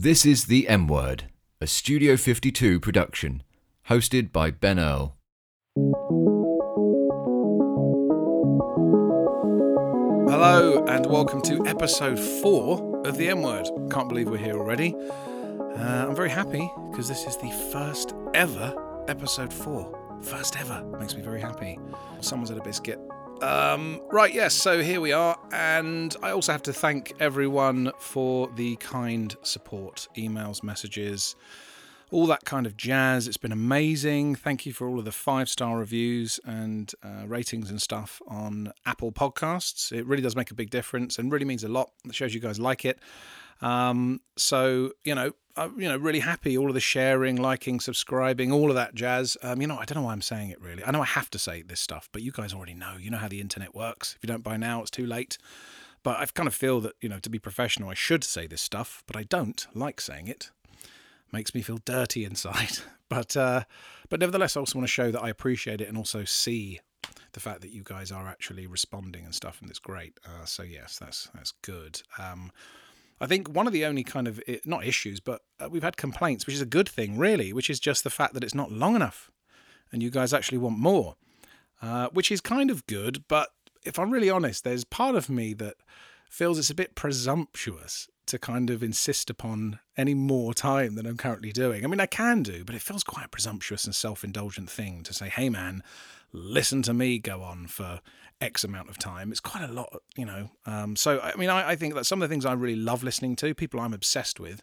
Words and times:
This 0.00 0.24
is 0.24 0.44
The 0.44 0.68
M 0.68 0.86
Word, 0.86 1.24
a 1.60 1.66
Studio 1.66 2.16
52 2.16 2.78
production, 2.78 3.42
hosted 3.88 4.30
by 4.30 4.52
Ben 4.52 4.78
Earl. 4.78 5.16
Hello 10.30 10.84
and 10.86 11.04
welcome 11.06 11.42
to 11.42 11.66
episode 11.66 12.16
four 12.16 13.02
of 13.04 13.18
the 13.18 13.28
M 13.28 13.42
Word. 13.42 13.66
Can't 13.90 14.08
believe 14.08 14.30
we're 14.30 14.36
here 14.36 14.56
already. 14.56 14.94
Uh, 14.94 16.06
I'm 16.08 16.14
very 16.14 16.30
happy 16.30 16.70
because 16.92 17.08
this 17.08 17.26
is 17.26 17.36
the 17.38 17.50
first 17.72 18.14
ever 18.34 18.72
episode 19.08 19.52
four. 19.52 19.92
First 20.22 20.60
ever. 20.60 20.84
Makes 21.00 21.16
me 21.16 21.22
very 21.22 21.40
happy. 21.40 21.76
Someone's 22.20 22.50
had 22.50 22.58
a 22.58 22.62
biscuit. 22.62 23.00
Um, 23.42 24.00
right, 24.10 24.34
yes, 24.34 24.54
so 24.54 24.82
here 24.82 25.00
we 25.00 25.12
are. 25.12 25.38
And 25.52 26.14
I 26.22 26.30
also 26.30 26.52
have 26.52 26.62
to 26.64 26.72
thank 26.72 27.14
everyone 27.20 27.92
for 27.98 28.48
the 28.56 28.76
kind 28.76 29.36
support 29.42 30.08
emails, 30.16 30.62
messages, 30.62 31.36
all 32.10 32.26
that 32.26 32.44
kind 32.44 32.66
of 32.66 32.76
jazz. 32.76 33.28
It's 33.28 33.36
been 33.36 33.52
amazing. 33.52 34.34
Thank 34.34 34.66
you 34.66 34.72
for 34.72 34.88
all 34.88 34.98
of 34.98 35.04
the 35.04 35.12
five 35.12 35.48
star 35.48 35.78
reviews 35.78 36.40
and 36.44 36.92
uh, 37.02 37.26
ratings 37.26 37.70
and 37.70 37.80
stuff 37.80 38.20
on 38.26 38.72
Apple 38.86 39.12
Podcasts. 39.12 39.92
It 39.92 40.04
really 40.06 40.22
does 40.22 40.34
make 40.34 40.50
a 40.50 40.54
big 40.54 40.70
difference 40.70 41.18
and 41.18 41.30
really 41.30 41.44
means 41.44 41.62
a 41.62 41.68
lot. 41.68 41.90
It 42.04 42.14
shows 42.14 42.34
you 42.34 42.40
guys 42.40 42.58
like 42.58 42.84
it. 42.84 42.98
Um, 43.60 44.20
so 44.36 44.92
you 45.04 45.14
know, 45.14 45.32
I'm 45.56 45.80
you 45.80 45.88
know 45.88 45.96
really 45.96 46.20
happy. 46.20 46.56
All 46.56 46.68
of 46.68 46.74
the 46.74 46.80
sharing, 46.80 47.36
liking, 47.36 47.80
subscribing, 47.80 48.52
all 48.52 48.70
of 48.70 48.76
that 48.76 48.94
jazz. 48.94 49.36
Um, 49.42 49.60
you 49.60 49.66
know, 49.66 49.78
I 49.78 49.84
don't 49.84 49.96
know 49.96 50.06
why 50.06 50.12
I'm 50.12 50.22
saying 50.22 50.50
it 50.50 50.60
really. 50.60 50.84
I 50.84 50.90
know 50.90 51.02
I 51.02 51.06
have 51.06 51.30
to 51.30 51.38
say 51.38 51.62
this 51.62 51.80
stuff, 51.80 52.08
but 52.12 52.22
you 52.22 52.32
guys 52.32 52.54
already 52.54 52.74
know. 52.74 52.96
You 52.98 53.10
know 53.10 53.18
how 53.18 53.28
the 53.28 53.40
internet 53.40 53.74
works. 53.74 54.14
If 54.16 54.22
you 54.22 54.28
don't 54.28 54.44
by 54.44 54.56
now, 54.56 54.80
it's 54.82 54.90
too 54.90 55.06
late. 55.06 55.38
But 56.02 56.18
I 56.20 56.26
kind 56.26 56.46
of 56.46 56.54
feel 56.54 56.80
that 56.80 56.94
you 57.00 57.08
know 57.08 57.18
to 57.18 57.30
be 57.30 57.38
professional, 57.38 57.90
I 57.90 57.94
should 57.94 58.24
say 58.24 58.46
this 58.46 58.62
stuff, 58.62 59.02
but 59.06 59.16
I 59.16 59.24
don't 59.24 59.66
like 59.74 60.00
saying 60.00 60.28
it 60.28 60.50
makes 61.32 61.54
me 61.54 61.62
feel 61.62 61.78
dirty 61.84 62.24
inside. 62.24 62.78
But 63.10 63.38
uh, 63.38 63.64
but 64.10 64.20
nevertheless, 64.20 64.54
I 64.54 64.60
also 64.60 64.78
want 64.78 64.86
to 64.86 64.92
show 64.92 65.10
that 65.10 65.22
I 65.22 65.30
appreciate 65.30 65.80
it 65.80 65.88
and 65.88 65.96
also 65.96 66.24
see 66.24 66.80
the 67.32 67.40
fact 67.40 67.62
that 67.62 67.70
you 67.70 67.82
guys 67.82 68.12
are 68.12 68.28
actually 68.28 68.66
responding 68.66 69.24
and 69.24 69.34
stuff, 69.34 69.62
and 69.62 69.70
it's 69.70 69.78
great. 69.78 70.20
Uh, 70.26 70.44
so 70.44 70.62
yes, 70.62 70.98
that's 70.98 71.30
that's 71.34 71.52
good. 71.62 72.02
Um, 72.18 72.52
I 73.20 73.26
think 73.26 73.48
one 73.48 73.66
of 73.66 73.72
the 73.72 73.84
only 73.84 74.04
kind 74.04 74.28
of 74.28 74.40
not 74.64 74.86
issues, 74.86 75.20
but 75.20 75.42
uh, 75.60 75.68
we've 75.68 75.82
had 75.82 75.96
complaints, 75.96 76.46
which 76.46 76.54
is 76.54 76.62
a 76.62 76.66
good 76.66 76.88
thing, 76.88 77.18
really, 77.18 77.52
which 77.52 77.70
is 77.70 77.80
just 77.80 78.04
the 78.04 78.10
fact 78.10 78.34
that 78.34 78.44
it's 78.44 78.54
not 78.54 78.72
long 78.72 78.94
enough, 78.94 79.30
and 79.92 80.02
you 80.02 80.10
guys 80.10 80.32
actually 80.32 80.58
want 80.58 80.78
more, 80.78 81.16
uh, 81.82 82.08
which 82.12 82.30
is 82.30 82.40
kind 82.40 82.70
of 82.70 82.86
good. 82.86 83.24
But 83.28 83.50
if 83.84 83.98
I'm 83.98 84.10
really 84.10 84.30
honest, 84.30 84.64
there's 84.64 84.84
part 84.84 85.16
of 85.16 85.28
me 85.28 85.54
that 85.54 85.74
feels 86.30 86.58
it's 86.58 86.70
a 86.70 86.74
bit 86.74 86.94
presumptuous 86.94 88.08
to 88.28 88.38
kind 88.38 88.70
of 88.70 88.82
insist 88.82 89.30
upon 89.30 89.78
any 89.96 90.14
more 90.14 90.54
time 90.54 90.94
than 90.94 91.06
I'm 91.06 91.16
currently 91.16 91.52
doing. 91.52 91.84
I 91.84 91.88
mean, 91.88 92.00
I 92.00 92.06
can 92.06 92.42
do, 92.42 92.64
but 92.64 92.74
it 92.74 92.82
feels 92.82 93.04
quite 93.04 93.26
a 93.26 93.28
presumptuous 93.28 93.84
and 93.84 93.94
self 93.94 94.24
indulgent 94.24 94.70
thing 94.70 95.02
to 95.04 95.12
say, 95.12 95.28
hey, 95.28 95.48
man, 95.48 95.82
listen 96.32 96.82
to 96.82 96.94
me 96.94 97.18
go 97.18 97.42
on 97.42 97.66
for 97.66 98.00
X 98.40 98.64
amount 98.64 98.88
of 98.88 98.98
time. 98.98 99.30
It's 99.30 99.40
quite 99.40 99.68
a 99.68 99.72
lot, 99.72 100.02
you 100.16 100.24
know. 100.24 100.50
Um, 100.66 100.96
so, 100.96 101.20
I 101.20 101.34
mean, 101.36 101.50
I, 101.50 101.70
I, 101.70 101.76
think 101.76 101.94
that 101.94 102.06
some 102.06 102.22
of 102.22 102.28
the 102.28 102.32
things 102.32 102.46
I 102.46 102.52
really 102.52 102.76
love 102.76 103.02
listening 103.02 103.34
to, 103.36 103.54
people 103.54 103.80
I'm 103.80 103.94
obsessed 103.94 104.38
with, 104.38 104.62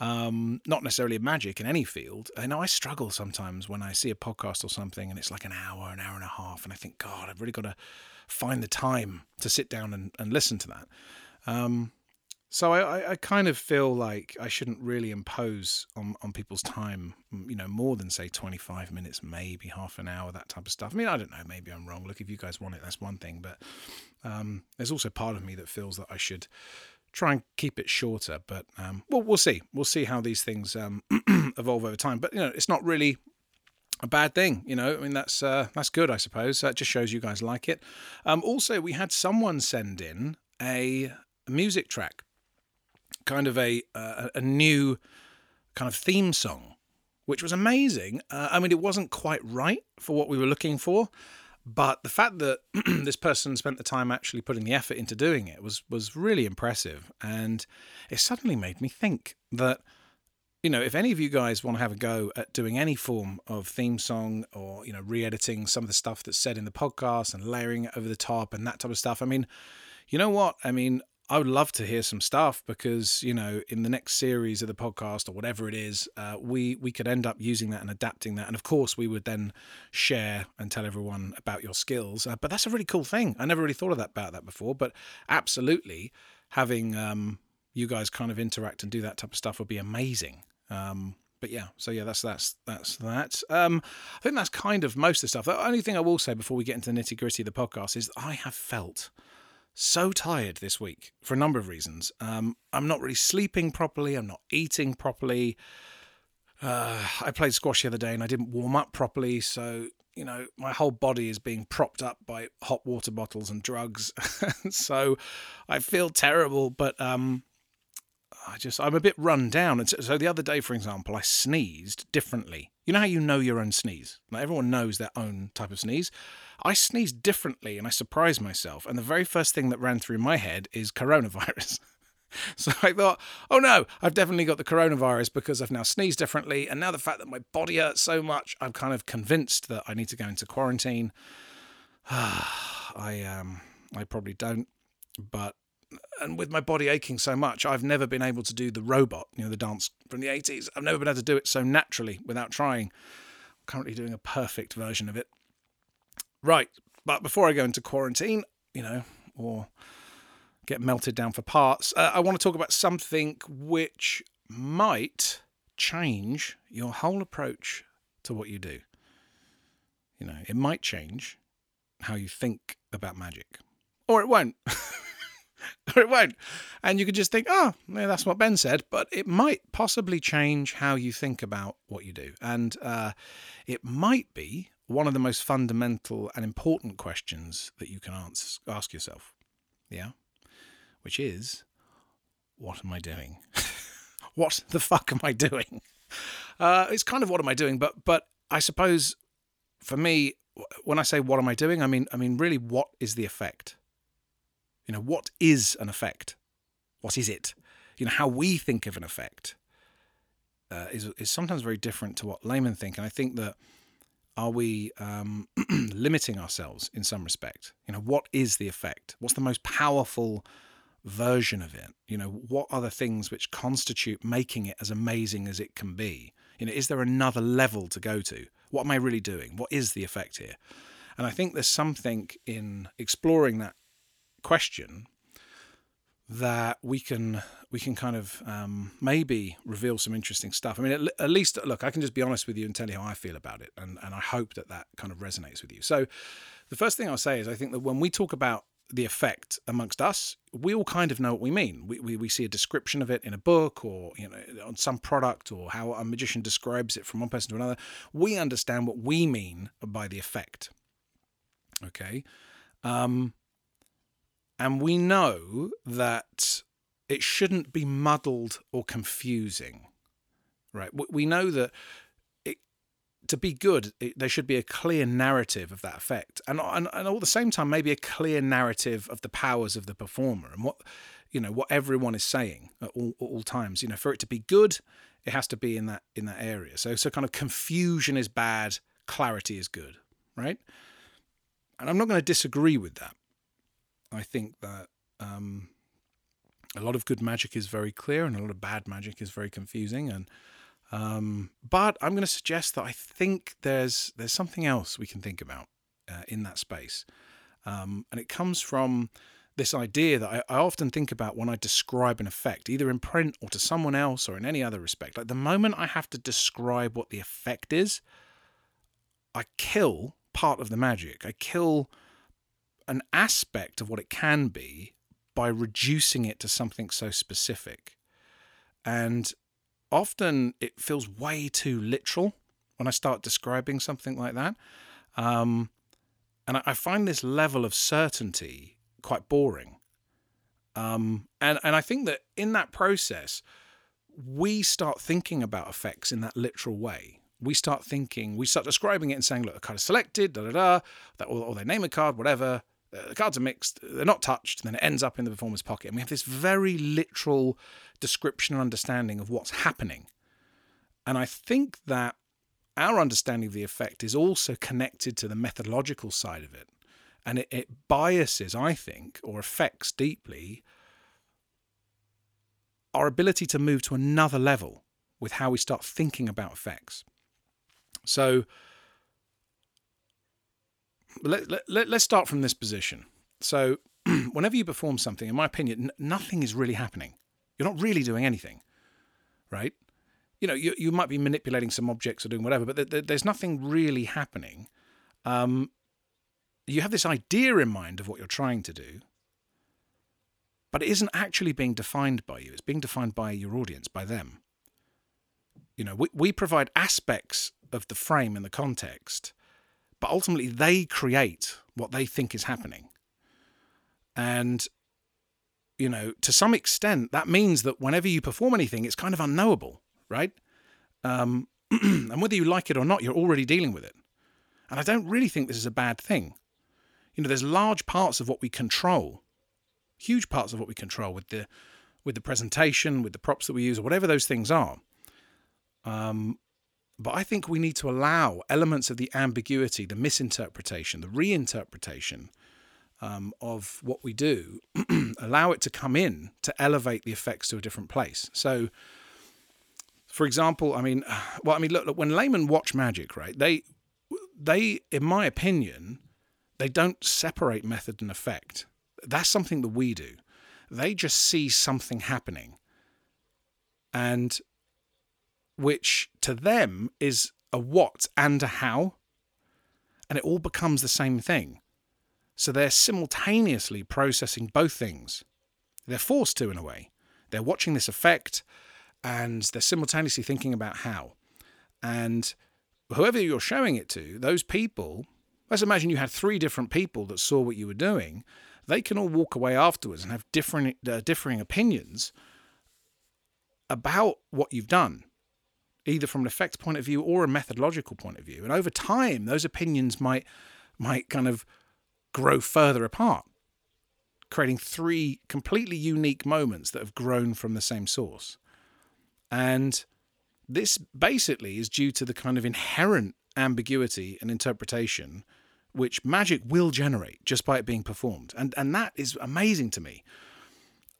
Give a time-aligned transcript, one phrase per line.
[0.00, 2.30] um, not necessarily magic in any field.
[2.36, 5.44] I know I struggle sometimes when I see a podcast or something and it's like
[5.44, 7.76] an hour, an hour and a half, and I think, God, I've really got to
[8.26, 10.88] find the time to sit down and, and listen to that.
[11.46, 11.92] Um,
[12.54, 17.14] so I, I kind of feel like I shouldn't really impose on, on people's time,
[17.32, 20.92] you know, more than say 25 minutes, maybe half an hour, that type of stuff.
[20.92, 22.04] I mean, I don't know, maybe I'm wrong.
[22.06, 23.38] Look, if you guys want it, that's one thing.
[23.40, 23.62] But
[24.22, 26.46] um, there's also part of me that feels that I should
[27.10, 28.40] try and keep it shorter.
[28.46, 29.62] But um, well, we'll see.
[29.72, 31.02] We'll see how these things um,
[31.56, 32.18] evolve over time.
[32.18, 33.16] But you know, it's not really
[34.00, 34.92] a bad thing, you know.
[34.92, 36.60] I mean, that's uh, that's good, I suppose.
[36.60, 37.82] That just shows you guys like it.
[38.26, 41.14] Um, also, we had someone send in a
[41.48, 42.24] music track
[43.24, 44.98] kind of a uh, a new
[45.74, 46.74] kind of theme song,
[47.26, 48.20] which was amazing.
[48.30, 51.08] Uh, I mean, it wasn't quite right for what we were looking for,
[51.64, 55.48] but the fact that this person spent the time actually putting the effort into doing
[55.48, 57.66] it was was really impressive, and
[58.10, 59.80] it suddenly made me think that.
[60.64, 62.94] You know, if any of you guys want to have a go at doing any
[62.94, 66.56] form of theme song or, you know, re editing some of the stuff that's said
[66.56, 69.26] in the podcast and layering it over the top and that type of stuff, I
[69.26, 69.48] mean,
[70.06, 70.54] you know what?
[70.62, 71.02] I mean,
[71.32, 74.68] I would love to hear some stuff because you know in the next series of
[74.68, 77.88] the podcast or whatever it is, uh, we we could end up using that and
[77.88, 79.50] adapting that, and of course we would then
[79.90, 82.26] share and tell everyone about your skills.
[82.26, 83.34] Uh, but that's a really cool thing.
[83.38, 84.92] I never really thought of that about that before, but
[85.26, 86.12] absolutely
[86.50, 87.38] having um,
[87.72, 90.42] you guys kind of interact and do that type of stuff would be amazing.
[90.68, 93.42] Um, but yeah, so yeah, that's that's that's that.
[93.48, 93.80] Um,
[94.16, 95.46] I think that's kind of most of the stuff.
[95.46, 97.52] The only thing I will say before we get into the nitty gritty of the
[97.52, 99.08] podcast is I have felt
[99.74, 102.12] so tired this week for a number of reasons.
[102.20, 104.14] Um, I'm not really sleeping properly.
[104.14, 105.56] I'm not eating properly.
[106.60, 110.24] Uh, I played squash the other day and I didn't warm up properly, so you
[110.24, 114.12] know my whole body is being propped up by hot water bottles and drugs.
[114.70, 115.16] so
[115.68, 117.42] I feel terrible, but um,
[118.46, 119.80] I just I'm a bit run down.
[119.80, 122.70] And so, the other day, for example, I sneezed differently.
[122.86, 124.20] You know how you know your own sneeze?
[124.30, 126.10] Like everyone knows their own type of sneeze.
[126.64, 128.86] I sneezed differently and I surprised myself.
[128.86, 131.80] And the very first thing that ran through my head is coronavirus.
[132.56, 133.20] so I thought,
[133.50, 136.68] oh no, I've definitely got the coronavirus because I've now sneezed differently.
[136.68, 139.82] And now the fact that my body hurts so much, I'm kind of convinced that
[139.86, 141.12] I need to go into quarantine.
[142.10, 143.60] I um
[143.96, 144.68] I probably don't,
[145.18, 145.54] but
[146.20, 149.28] and with my body aching so much, I've never been able to do the robot,
[149.34, 150.68] you know, the dance from the 80s.
[150.74, 152.86] I've never been able to do it so naturally without trying.
[152.86, 155.28] I'm currently doing a perfect version of it.
[156.42, 156.68] Right,
[157.04, 158.42] but before I go into quarantine,
[158.74, 159.04] you know,
[159.36, 159.68] or
[160.66, 165.42] get melted down for parts, uh, I want to talk about something which might
[165.76, 167.84] change your whole approach
[168.24, 168.80] to what you do.
[170.18, 171.38] You know, it might change
[172.02, 173.58] how you think about magic,
[174.08, 174.56] or it won't.
[175.96, 176.34] or it won't.
[176.82, 178.84] And you could just think, oh, yeah, that's what Ben said.
[178.90, 182.32] But it might possibly change how you think about what you do.
[182.40, 183.12] And uh,
[183.66, 188.92] it might be one of the most fundamental and important questions that you can ask,
[188.92, 189.32] yourself.
[189.90, 190.10] Yeah?
[191.02, 191.64] Which is,
[192.56, 193.38] what am I doing?
[194.34, 195.80] what the fuck am I doing?
[196.60, 199.16] Uh, it's kind of what am I doing, but but I suppose
[199.82, 200.34] for me,
[200.84, 203.24] when I say what am I doing, I mean I mean really what is the
[203.24, 203.76] effect?
[204.86, 206.36] You know, what is an effect?
[207.00, 207.54] What is it?
[207.98, 209.56] You know, how we think of an effect
[210.70, 213.54] uh, is is sometimes very different to what laymen think, and I think that
[214.36, 217.72] are we um, limiting ourselves in some respect?
[217.86, 219.16] You know, what is the effect?
[219.18, 220.44] What's the most powerful
[221.04, 221.90] version of it?
[222.08, 225.94] You know, what are the things which constitute making it as amazing as it can
[225.94, 226.32] be?
[226.58, 228.46] You know, is there another level to go to?
[228.70, 229.56] What am I really doing?
[229.56, 230.56] What is the effect here?
[231.18, 233.74] And I think there's something in exploring that
[234.42, 235.06] question
[236.32, 240.78] that we can we can kind of um, maybe reveal some interesting stuff.
[240.78, 242.88] I mean, at, at, least look, I can just be honest with you and tell
[242.88, 245.62] you how I feel about it, and and I hope that that kind of resonates
[245.62, 245.82] with you.
[245.82, 246.06] So,
[246.70, 249.58] the first thing I'll say is I think that when we talk about the effect
[249.66, 251.86] amongst us, we all kind of know what we mean.
[251.86, 254.76] We, we, we see a description of it in a book or you know on
[254.76, 257.76] some product or how a magician describes it from one person to another.
[258.12, 260.70] We understand what we mean by the effect.
[261.84, 262.24] Okay.
[262.84, 263.34] Um,
[264.62, 266.62] and we know that
[267.08, 269.88] it shouldn't be muddled or confusing,
[270.72, 270.90] right?
[271.10, 271.72] We know that
[272.44, 272.58] it,
[273.26, 276.88] to be good, it, there should be a clear narrative of that effect, and, and
[276.92, 280.50] and all the same time, maybe a clear narrative of the powers of the performer
[280.54, 280.76] and what
[281.32, 283.82] you know what everyone is saying at all, at all times.
[283.82, 284.78] You know, for it to be good,
[285.24, 286.78] it has to be in that in that area.
[286.78, 288.78] So so kind of confusion is bad,
[289.08, 289.96] clarity is good,
[290.36, 290.58] right?
[291.80, 293.16] And I'm not going to disagree with that.
[294.12, 294.86] I think that
[295.20, 295.68] um,
[296.76, 299.30] a lot of good magic is very clear and a lot of bad magic is
[299.30, 300.10] very confusing.
[300.10, 300.28] And
[300.90, 305.22] um, but I'm going to suggest that I think there's there's something else we can
[305.22, 305.66] think about
[306.10, 307.06] uh, in that space,
[307.64, 309.08] um, and it comes from
[309.56, 312.98] this idea that I, I, often think about when I describe an effect, either in
[312.98, 315.18] print or to someone else or in any other respect.
[315.18, 318.00] Like the moment I have to describe what the effect is,
[319.34, 321.26] I kill part of the magic.
[321.26, 321.90] I kill
[322.92, 324.92] an aspect of what it can be
[325.34, 327.96] by reducing it to something so specific.
[328.84, 329.32] And
[329.90, 332.34] often it feels way too literal
[332.76, 334.56] when I start describing something like that.
[335.16, 335.70] Um,
[336.46, 339.76] and I find this level of certainty quite boring.
[340.76, 343.42] Um, and, and I think that in that process,
[344.14, 347.20] we start thinking about effects in that literal way.
[347.40, 350.42] We start thinking, we start describing it and saying, look, a card is selected, da
[350.42, 350.80] da da,
[351.26, 352.62] or, or they name a card, whatever,
[352.96, 355.62] Uh, the cards are mixed, they're not touched, then it ends up in the performer's
[355.62, 355.88] pocket.
[355.88, 357.58] And we have this very literal
[358.00, 360.06] description and understanding of what's happening.
[361.06, 362.16] And I think that
[362.76, 366.68] our understanding of the effect is also connected to the methodological side of it.
[367.24, 370.62] And it, it biases, I think, or affects deeply
[372.94, 374.84] our ability to move to another level
[375.20, 377.04] with how we start thinking about effects.
[378.04, 378.44] So,
[381.22, 383.06] let, let, let, us start from this position.
[383.40, 383.78] So,
[384.32, 387.14] whenever you perform something, in my opinion, n- nothing is really happening.
[387.58, 388.60] You're not really doing anything,
[389.50, 389.72] right?
[390.40, 393.06] You know, you, you might be manipulating some objects or doing whatever, but th- th-
[393.06, 394.68] there's nothing really happening.
[395.24, 395.70] Um,
[396.66, 399.00] you have this idea in mind of what you're trying to do,
[400.72, 402.52] but it isn't actually being defined by you.
[402.52, 404.40] It's being defined by your audience, by them.
[405.76, 409.32] You know, we, we provide aspects of the frame and the context,
[410.02, 412.88] but ultimately they create what they think is happening.
[414.16, 414.66] And,
[415.78, 419.20] you know, to some extent, that means that whenever you perform anything, it's kind of
[419.20, 420.32] unknowable, right?
[421.04, 423.94] Um, and whether you like it or not, you're already dealing with it.
[424.70, 426.34] And I don't really think this is a bad thing.
[427.14, 429.22] You know, there's large parts of what we control,
[429.96, 431.46] huge parts of what we control with the
[432.04, 434.78] with the presentation, with the props that we use, or whatever those things are.
[435.84, 436.40] Um,
[437.02, 442.28] but I think we need to allow elements of the ambiguity, the misinterpretation, the reinterpretation
[443.00, 444.60] um, of what we do,
[445.18, 448.30] allow it to come in to elevate the effects to a different place.
[448.32, 448.68] So,
[450.06, 451.02] for example, I mean,
[451.44, 453.36] well, I mean, look, look when laymen watch magic, right?
[453.36, 453.62] They,
[454.40, 455.98] they, in my opinion,
[456.58, 458.66] they don't separate method and effect.
[459.02, 460.14] That's something that we do.
[460.70, 462.56] They just see something happening,
[463.92, 464.38] and
[465.56, 468.94] which to them is a what and a how,
[470.08, 471.60] and it all becomes the same thing.
[472.36, 475.22] So they're simultaneously processing both things.
[475.86, 476.90] They're forced to, in a way.
[477.30, 478.42] They're watching this effect
[479.04, 481.12] and they're simultaneously thinking about how.
[481.82, 482.32] And
[482.92, 485.06] whoever you're showing it to, those people,
[485.50, 488.24] let's imagine you had three different people that saw what you were doing.
[488.66, 492.12] They can all walk away afterwards and have different, uh, differing opinions
[493.68, 495.04] about what you've done,
[495.86, 498.42] either from an effects point of view or a methodological point of view.
[498.44, 500.24] And over time, those opinions might
[500.78, 501.44] might kind of
[502.12, 503.24] grow further apart,
[504.30, 508.36] creating three completely unique moments that have grown from the same source.
[509.30, 509.84] And
[510.48, 515.24] this basically is due to the kind of inherent ambiguity and interpretation
[515.72, 518.34] which magic will generate just by it being performed.
[518.36, 520.04] And and that is amazing to me.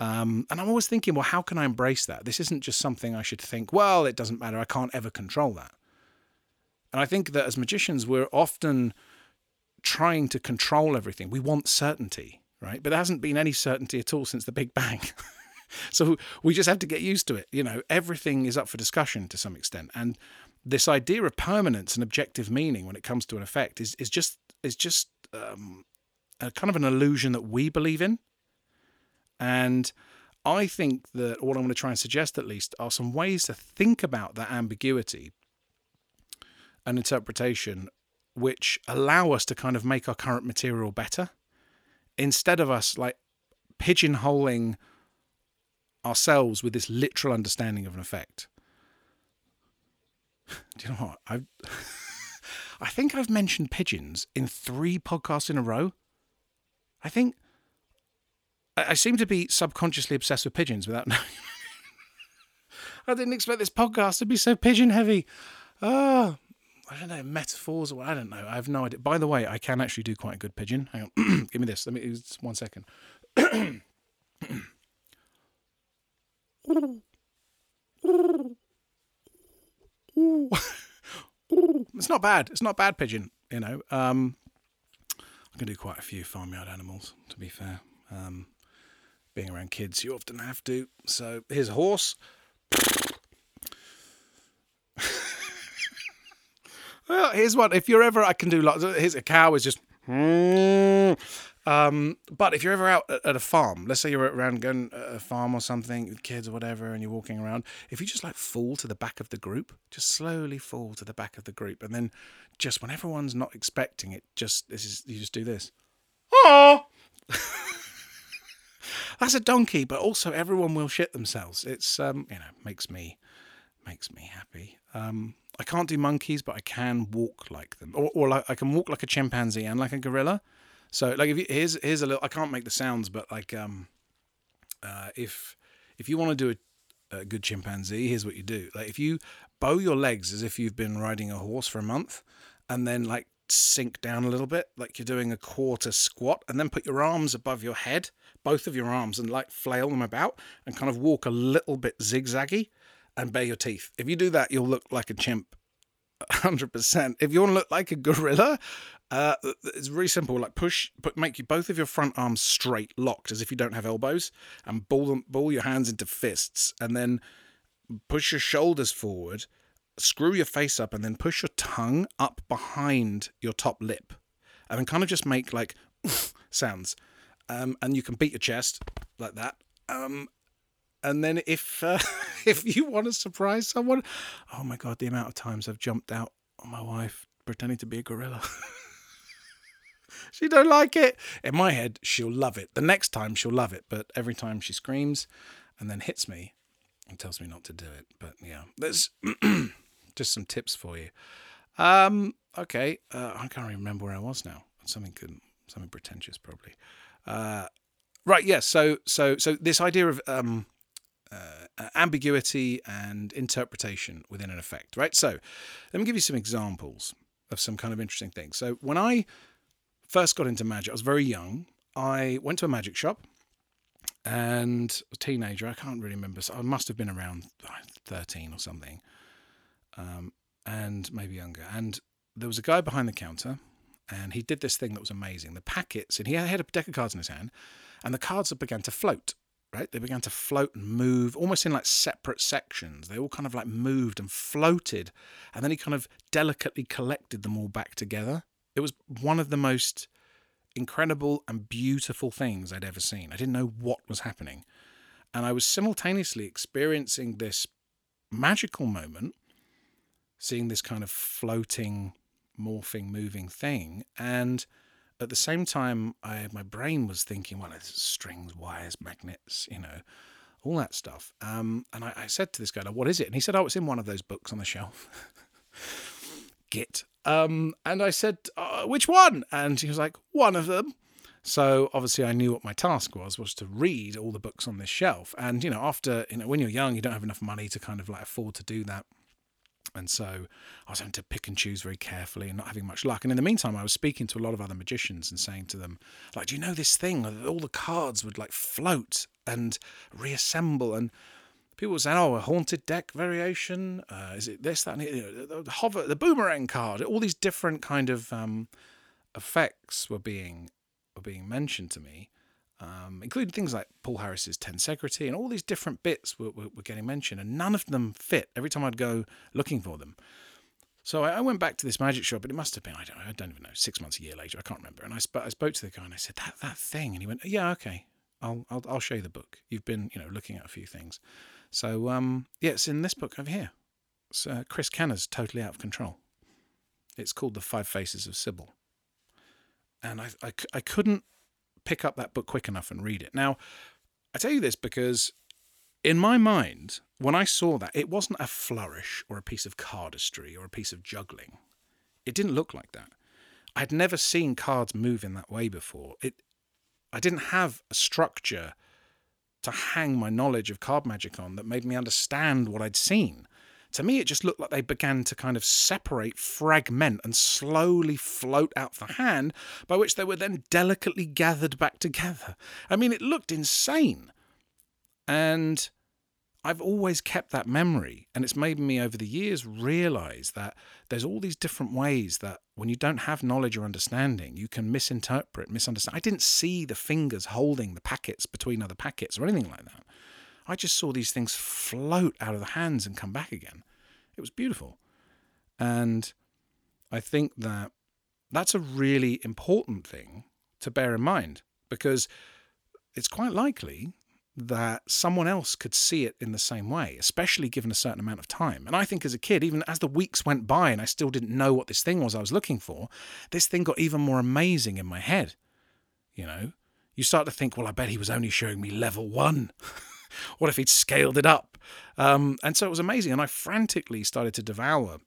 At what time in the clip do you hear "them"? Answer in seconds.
127.79-127.93, 149.91-150.03, 165.07-165.25, 247.43-247.57, 280.67-280.95, 295.77-295.99, 317.87-318.13, 319.97-320.17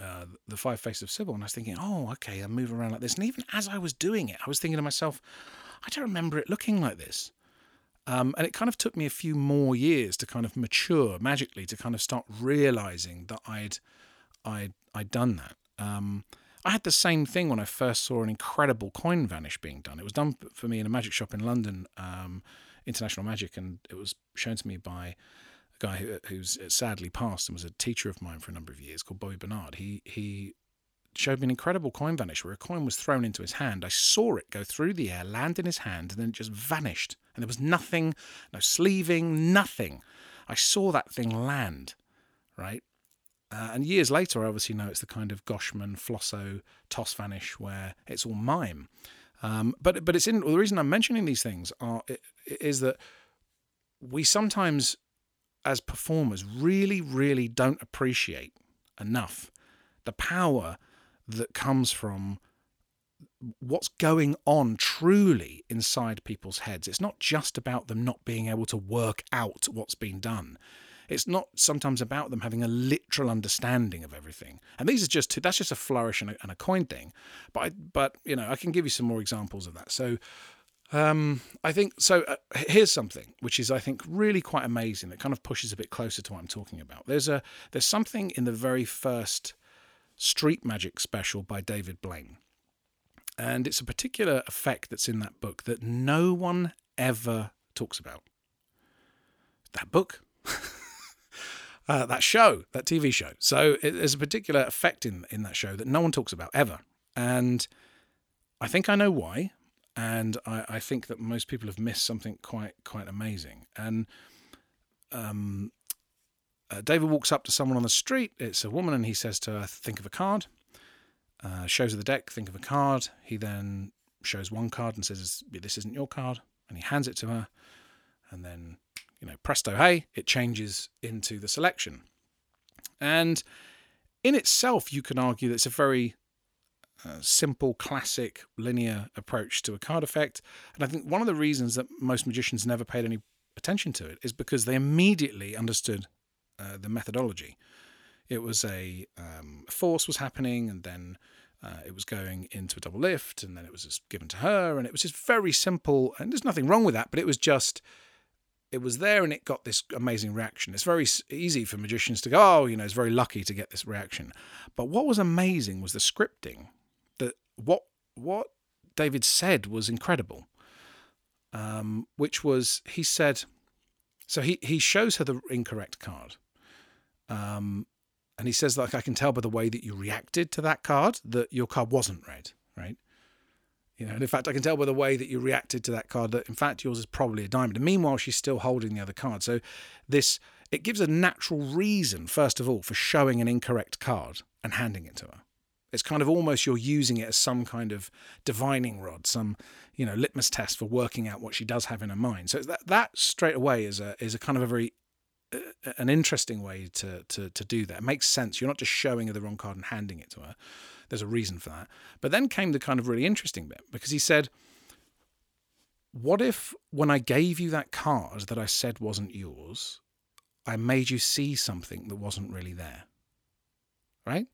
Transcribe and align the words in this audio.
uh, 0.00 0.24
the 0.46 0.56
Five 0.56 0.80
Faces 0.80 1.02
of 1.02 1.10
Sybil. 1.10 1.34
And 1.34 1.42
I 1.42 1.46
was 1.46 1.52
thinking, 1.52 1.76
oh, 1.78 2.10
okay, 2.12 2.40
I'm 2.40 2.52
moving 2.52 2.76
around 2.76 2.92
like 2.92 3.00
this. 3.00 3.14
And 3.14 3.24
even 3.24 3.44
as 3.52 3.68
I 3.68 3.78
was 3.78 3.92
doing 3.92 4.28
it, 4.28 4.36
I 4.44 4.48
was 4.48 4.58
thinking 4.58 4.76
to 4.76 4.82
myself, 4.82 5.20
I 5.84 5.88
don't 5.90 6.04
remember 6.04 6.38
it 6.38 6.50
looking 6.50 6.80
like 6.80 6.98
this. 6.98 7.32
Um, 8.06 8.34
and 8.38 8.46
it 8.46 8.54
kind 8.54 8.70
of 8.70 8.78
took 8.78 8.96
me 8.96 9.04
a 9.04 9.10
few 9.10 9.34
more 9.34 9.76
years 9.76 10.16
to 10.16 10.26
kind 10.26 10.46
of 10.46 10.56
mature 10.56 11.18
magically 11.20 11.66
to 11.66 11.76
kind 11.76 11.94
of 11.94 12.00
start 12.00 12.24
realizing 12.40 13.26
that 13.26 13.40
I'd 13.46 13.78
I'd 14.46 14.72
I'd 14.94 15.10
done 15.10 15.36
that. 15.36 15.56
Um, 15.78 16.24
I 16.64 16.70
had 16.70 16.84
the 16.84 16.90
same 16.90 17.26
thing 17.26 17.50
when 17.50 17.60
I 17.60 17.66
first 17.66 18.04
saw 18.04 18.22
an 18.22 18.30
incredible 18.30 18.90
coin 18.90 19.26
vanish 19.26 19.58
being 19.58 19.82
done. 19.82 20.00
It 20.00 20.04
was 20.04 20.12
done 20.12 20.36
for 20.54 20.68
me 20.68 20.80
in 20.80 20.86
a 20.86 20.88
magic 20.88 21.12
shop 21.12 21.34
in 21.34 21.40
London 21.40 21.86
um, 21.98 22.42
international 22.88 23.24
magic, 23.24 23.56
and 23.56 23.78
it 23.90 23.94
was 23.94 24.14
shown 24.34 24.56
to 24.56 24.66
me 24.66 24.76
by 24.76 25.08
a 25.08 25.78
guy 25.78 25.96
who, 25.96 26.18
who's 26.26 26.58
sadly 26.68 27.10
passed 27.10 27.48
and 27.48 27.54
was 27.54 27.64
a 27.64 27.70
teacher 27.70 28.08
of 28.08 28.20
mine 28.20 28.40
for 28.40 28.50
a 28.50 28.54
number 28.54 28.72
of 28.72 28.80
years 28.80 29.02
called 29.02 29.20
Bobby 29.20 29.36
Bernard. 29.36 29.76
He 29.76 30.02
he 30.04 30.54
showed 31.14 31.40
me 31.40 31.44
an 31.44 31.50
incredible 31.50 31.90
coin 31.90 32.16
vanish 32.16 32.44
where 32.44 32.54
a 32.54 32.56
coin 32.56 32.84
was 32.84 32.96
thrown 32.96 33.24
into 33.24 33.42
his 33.42 33.52
hand. 33.52 33.84
I 33.84 33.88
saw 33.88 34.36
it 34.36 34.50
go 34.50 34.64
through 34.64 34.94
the 34.94 35.10
air, 35.10 35.24
land 35.24 35.58
in 35.58 35.66
his 35.66 35.78
hand, 35.78 36.12
and 36.12 36.20
then 36.20 36.28
it 36.30 36.34
just 36.34 36.52
vanished. 36.52 37.16
And 37.34 37.42
there 37.42 37.48
was 37.48 37.60
nothing, 37.60 38.14
no 38.52 38.60
sleeving, 38.60 39.52
nothing. 39.52 40.02
I 40.46 40.54
saw 40.54 40.92
that 40.92 41.12
thing 41.12 41.30
land, 41.30 41.94
right? 42.56 42.82
Uh, 43.50 43.70
and 43.72 43.86
years 43.86 44.10
later, 44.10 44.44
I 44.44 44.48
obviously 44.48 44.74
know 44.74 44.88
it's 44.88 45.00
the 45.00 45.06
kind 45.06 45.32
of 45.32 45.44
Goshman, 45.44 45.96
Flosso, 45.96 46.60
toss 46.90 47.14
vanish 47.14 47.58
where 47.58 47.94
it's 48.06 48.26
all 48.26 48.34
mime. 48.34 48.88
Um, 49.42 49.74
but 49.80 50.04
but 50.04 50.16
it's 50.16 50.26
in 50.26 50.40
well, 50.40 50.52
the 50.52 50.58
reason 50.58 50.78
I'm 50.78 50.90
mentioning 50.90 51.24
these 51.24 51.42
things 51.42 51.72
are 51.80 52.02
is 52.46 52.80
that 52.80 52.96
we 54.00 54.24
sometimes, 54.24 54.96
as 55.64 55.80
performers, 55.80 56.44
really 56.44 57.00
really 57.00 57.48
don't 57.48 57.80
appreciate 57.80 58.52
enough 59.00 59.50
the 60.04 60.12
power 60.12 60.76
that 61.28 61.54
comes 61.54 61.92
from 61.92 62.38
what's 63.60 63.88
going 63.88 64.34
on 64.44 64.76
truly 64.76 65.64
inside 65.68 66.24
people's 66.24 66.60
heads. 66.60 66.88
It's 66.88 67.00
not 67.00 67.20
just 67.20 67.58
about 67.58 67.88
them 67.88 68.04
not 68.04 68.24
being 68.24 68.48
able 68.48 68.66
to 68.66 68.76
work 68.76 69.22
out 69.32 69.66
what's 69.70 69.94
been 69.94 70.18
done. 70.20 70.58
It's 71.08 71.26
not 71.26 71.48
sometimes 71.56 72.00
about 72.00 72.30
them 72.30 72.40
having 72.40 72.62
a 72.62 72.68
literal 72.68 73.30
understanding 73.30 74.04
of 74.04 74.12
everything. 74.12 74.60
And 74.78 74.88
these 74.88 75.02
are 75.02 75.08
just 75.08 75.40
that's 75.42 75.56
just 75.56 75.72
a 75.72 75.76
flourish 75.76 76.20
and 76.20 76.30
a, 76.30 76.36
and 76.42 76.50
a 76.50 76.56
coin 76.56 76.84
thing. 76.84 77.12
But 77.52 77.60
I, 77.60 77.70
but 77.70 78.16
you 78.24 78.36
know, 78.36 78.46
I 78.48 78.56
can 78.56 78.72
give 78.72 78.84
you 78.84 78.90
some 78.90 79.06
more 79.06 79.20
examples 79.20 79.66
of 79.66 79.74
that. 79.74 79.90
So 79.90 80.18
um, 80.92 81.42
I 81.62 81.72
think 81.72 81.94
so. 81.98 82.22
Uh, 82.22 82.36
here's 82.68 82.90
something 82.90 83.34
which 83.40 83.60
is, 83.60 83.70
I 83.70 83.78
think, 83.78 84.02
really 84.06 84.40
quite 84.40 84.64
amazing. 84.64 85.10
That 85.10 85.18
kind 85.18 85.32
of 85.32 85.42
pushes 85.42 85.72
a 85.72 85.76
bit 85.76 85.90
closer 85.90 86.22
to 86.22 86.32
what 86.32 86.38
I'm 86.40 86.48
talking 86.48 86.80
about. 86.80 87.06
There's 87.06 87.28
a 87.28 87.42
there's 87.72 87.86
something 87.86 88.30
in 88.30 88.44
the 88.44 88.52
very 88.52 88.84
first 88.84 89.54
Street 90.16 90.64
Magic 90.64 90.98
special 90.98 91.42
by 91.42 91.60
David 91.60 92.00
Blaine, 92.00 92.38
and 93.36 93.66
it's 93.66 93.80
a 93.80 93.84
particular 93.84 94.42
effect 94.46 94.88
that's 94.88 95.08
in 95.08 95.18
that 95.18 95.40
book 95.40 95.64
that 95.64 95.82
no 95.82 96.32
one 96.32 96.72
ever 96.96 97.50
talks 97.74 97.98
about. 97.98 98.22
That 99.72 99.90
book. 99.90 100.22
uh, 101.88 102.06
that 102.06 102.22
show, 102.22 102.64
that 102.72 102.84
TV 102.84 103.12
show. 103.12 103.32
So 103.38 103.76
it, 103.82 103.92
there's 103.92 104.14
a 104.14 104.18
particular 104.18 104.62
effect 104.62 105.06
in 105.06 105.24
in 105.30 105.42
that 105.42 105.56
show 105.56 105.74
that 105.76 105.86
no 105.86 106.00
one 106.00 106.12
talks 106.12 106.32
about 106.32 106.50
ever, 106.52 106.80
and 107.16 107.66
I 108.60 108.68
think 108.68 108.88
I 108.88 108.94
know 108.94 109.10
why. 109.10 109.52
And 109.96 110.36
I, 110.46 110.64
I 110.68 110.78
think 110.78 111.08
that 111.08 111.18
most 111.18 111.48
people 111.48 111.66
have 111.66 111.78
missed 111.78 112.04
something 112.04 112.38
quite 112.40 112.74
quite 112.84 113.08
amazing. 113.08 113.66
And 113.76 114.06
um, 115.10 115.72
uh, 116.70 116.82
David 116.82 117.10
walks 117.10 117.32
up 117.32 117.42
to 117.44 117.52
someone 117.52 117.76
on 117.76 117.82
the 117.82 117.88
street. 117.88 118.32
It's 118.38 118.64
a 118.64 118.70
woman, 118.70 118.94
and 118.94 119.06
he 119.06 119.14
says 119.14 119.40
to 119.40 119.52
her, 119.52 119.66
"Think 119.66 119.98
of 119.98 120.06
a 120.06 120.10
card." 120.10 120.46
Uh, 121.42 121.66
shows 121.66 121.92
her 121.92 121.96
the 121.96 122.04
deck. 122.04 122.30
Think 122.30 122.48
of 122.48 122.54
a 122.54 122.60
card. 122.60 123.08
He 123.22 123.36
then 123.36 123.92
shows 124.22 124.52
one 124.52 124.70
card 124.70 124.96
and 124.96 125.04
says, 125.04 125.42
"This 125.50 125.78
isn't 125.78 125.94
your 125.94 126.06
card," 126.06 126.40
and 126.68 126.76
he 126.78 126.84
hands 126.84 127.08
it 127.08 127.16
to 127.16 127.28
her. 127.28 127.48
And 128.30 128.44
then 128.44 128.76
you 129.20 129.26
know, 129.26 129.34
presto 129.42 129.76
hey, 129.76 130.06
it 130.14 130.26
changes 130.26 130.88
into 131.02 131.38
the 131.38 131.48
selection. 131.48 132.02
And 133.00 133.42
in 134.24 134.34
itself, 134.34 134.92
you 134.92 135.02
can 135.02 135.18
argue 135.18 135.48
that 135.48 135.56
it's 135.56 135.66
a 135.66 135.70
very 135.70 136.14
uh, 137.04 137.18
simple, 137.20 137.74
classic, 137.74 138.42
linear 138.56 139.08
approach 139.16 139.62
to 139.62 139.74
a 139.74 139.78
card 139.78 140.02
effect. 140.02 140.42
And 140.74 140.82
I 140.82 140.86
think 140.86 141.04
one 141.04 141.20
of 141.20 141.26
the 141.26 141.34
reasons 141.34 141.76
that 141.76 141.86
most 142.00 142.26
magicians 142.26 142.66
never 142.66 142.84
paid 142.84 143.04
any 143.04 143.18
attention 143.56 143.92
to 143.94 144.06
it 144.06 144.18
is 144.22 144.32
because 144.32 144.64
they 144.64 144.74
immediately 144.74 145.56
understood 145.56 146.06
uh, 146.58 146.76
the 146.80 146.88
methodology. 146.88 147.56
It 148.28 148.42
was 148.42 148.64
a 148.64 149.06
um, 149.16 149.64
force 149.70 150.06
was 150.06 150.18
happening, 150.18 150.68
and 150.68 150.82
then 150.82 151.18
uh, 151.62 151.80
it 151.86 151.94
was 151.94 152.04
going 152.04 152.48
into 152.50 152.76
a 152.76 152.80
double 152.80 153.00
lift, 153.00 153.42
and 153.42 153.56
then 153.56 153.64
it 153.64 153.72
was 153.72 153.84
just 153.84 154.08
given 154.08 154.28
to 154.28 154.38
her, 154.38 154.76
and 154.76 154.86
it 154.86 154.92
was 154.92 155.02
just 155.02 155.16
very 155.16 155.52
simple. 155.52 156.14
And 156.18 156.32
there's 156.32 156.44
nothing 156.44 156.66
wrong 156.66 156.84
with 156.84 156.94
that, 156.94 157.10
but 157.10 157.20
it 157.20 157.26
was 157.26 157.38
just 157.38 157.80
it 158.70 158.78
was 158.78 158.98
there, 158.98 159.24
and 159.24 159.32
it 159.32 159.44
got 159.44 159.64
this 159.64 159.82
amazing 159.94 160.34
reaction. 160.34 160.74
It's 160.74 160.82
very 160.82 161.06
easy 161.30 161.64
for 161.64 161.78
magicians 161.78 162.20
to 162.22 162.28
go, 162.28 162.38
oh, 162.40 162.66
you 162.66 162.76
know, 162.76 162.84
it's 162.84 162.92
very 162.92 163.10
lucky 163.10 163.42
to 163.44 163.54
get 163.54 163.70
this 163.70 163.86
reaction. 163.86 164.32
But 164.76 164.88
what 164.88 165.06
was 165.06 165.18
amazing 165.18 165.80
was 165.80 165.92
the 165.92 165.98
scripting. 165.98 166.68
That 167.18 167.34
what 167.56 167.84
what 168.14 168.48
David 168.96 169.24
said 169.24 169.66
was 169.66 169.88
incredible. 169.88 170.48
Um, 171.52 172.06
which 172.16 172.44
was 172.44 172.82
he 172.84 173.02
said, 173.02 173.44
so 174.26 174.42
he 174.42 174.58
he 174.60 174.78
shows 174.78 175.16
her 175.16 175.24
the 175.24 175.40
incorrect 175.48 175.98
card. 175.98 176.36
Um, 177.30 177.86
and 178.38 178.46
he 178.46 178.52
says, 178.52 178.78
like, 178.78 178.94
I 178.94 179.00
can 179.00 179.14
tell 179.14 179.32
by 179.32 179.40
the 179.40 179.48
way 179.48 179.68
that 179.68 179.82
you 179.84 179.94
reacted 179.94 180.52
to 180.52 180.60
that 180.62 180.82
card 180.82 181.20
that 181.24 181.52
your 181.52 181.66
card 181.66 181.90
wasn't 181.90 182.26
red, 182.28 182.52
right? 182.76 182.96
You 183.98 184.06
know, 184.06 184.14
and 184.14 184.22
in 184.22 184.28
fact, 184.28 184.46
I 184.46 184.52
can 184.52 184.62
tell 184.62 184.76
by 184.76 184.84
the 184.84 184.94
way 184.94 185.16
that 185.16 185.28
you 185.28 185.40
reacted 185.40 185.82
to 185.84 185.90
that 185.90 186.08
card 186.08 186.30
that, 186.30 186.48
in 186.48 186.54
fact, 186.54 186.84
yours 186.84 186.98
is 186.98 187.06
probably 187.06 187.44
a 187.44 187.48
diamond. 187.48 187.76
And 187.76 187.84
meanwhile, 187.84 188.16
she's 188.16 188.36
still 188.36 188.60
holding 188.60 188.94
the 188.94 189.00
other 189.00 189.12
card. 189.12 189.42
So 189.42 189.60
this 190.08 190.38
it 190.70 190.82
gives 190.82 191.00
a 191.00 191.06
natural 191.06 191.60
reason, 191.60 192.26
first 192.26 192.60
of 192.60 192.68
all, 192.68 192.82
for 192.82 192.94
showing 192.94 193.40
an 193.40 193.48
incorrect 193.48 194.00
card 194.00 194.42
and 194.62 194.74
handing 194.74 195.06
it 195.06 195.16
to 195.16 195.26
her. 195.26 195.42
It's 195.92 196.02
kind 196.02 196.20
of 196.20 196.28
almost 196.28 196.66
you're 196.66 196.76
using 196.76 197.16
it 197.16 197.28
as 197.28 197.36
some 197.36 197.64
kind 197.64 197.92
of 197.92 198.10
divining 198.44 199.00
rod, 199.00 199.26
some 199.26 199.56
you 199.94 200.06
know 200.06 200.14
litmus 200.14 200.50
test 200.50 200.78
for 200.78 200.84
working 200.84 201.26
out 201.26 201.40
what 201.40 201.54
she 201.54 201.64
does 201.64 201.86
have 201.86 202.02
in 202.02 202.10
her 202.10 202.16
mind. 202.16 202.50
So 202.50 202.58
that 202.60 202.86
that 202.86 203.16
straight 203.18 203.56
away 203.56 203.84
is 203.84 203.98
a 203.98 204.14
is 204.22 204.34
a 204.34 204.38
kind 204.38 204.56
of 204.56 204.62
a 204.62 204.66
very 204.66 204.92
an 205.96 206.08
interesting 206.08 206.62
way 206.62 206.88
to, 206.94 207.24
to 207.28 207.50
to 207.50 207.64
do 207.64 207.86
that. 207.86 207.98
It 207.98 208.02
makes 208.02 208.26
sense. 208.26 208.60
You're 208.60 208.68
not 208.68 208.78
just 208.78 208.92
showing 208.92 209.26
her 209.28 209.32
the 209.32 209.40
wrong 209.40 209.56
card 209.56 209.76
and 209.76 209.86
handing 209.86 210.20
it 210.20 210.30
to 210.30 210.40
her. 210.40 210.54
There's 211.08 211.22
a 211.22 211.26
reason 211.26 211.58
for 211.58 211.70
that. 211.70 211.88
But 212.20 212.32
then 212.32 212.48
came 212.48 212.72
the 212.72 212.78
kind 212.78 213.00
of 213.00 213.08
really 213.08 213.24
interesting 213.24 213.66
bit 213.66 213.80
because 213.90 214.10
he 214.10 214.18
said, 214.18 214.50
"What 216.12 216.42
if 216.42 216.74
when 216.90 217.10
I 217.10 217.18
gave 217.18 217.58
you 217.58 217.70
that 217.70 217.92
card 217.92 218.42
that 218.42 218.58
I 218.58 218.66
said 218.66 219.00
wasn't 219.00 219.34
yours, 219.34 220.00
I 220.66 220.76
made 220.76 221.10
you 221.10 221.18
see 221.18 221.54
something 221.54 222.08
that 222.08 222.16
wasn't 222.16 222.52
really 222.52 222.74
there?" 222.74 223.04
Right? 224.26 224.46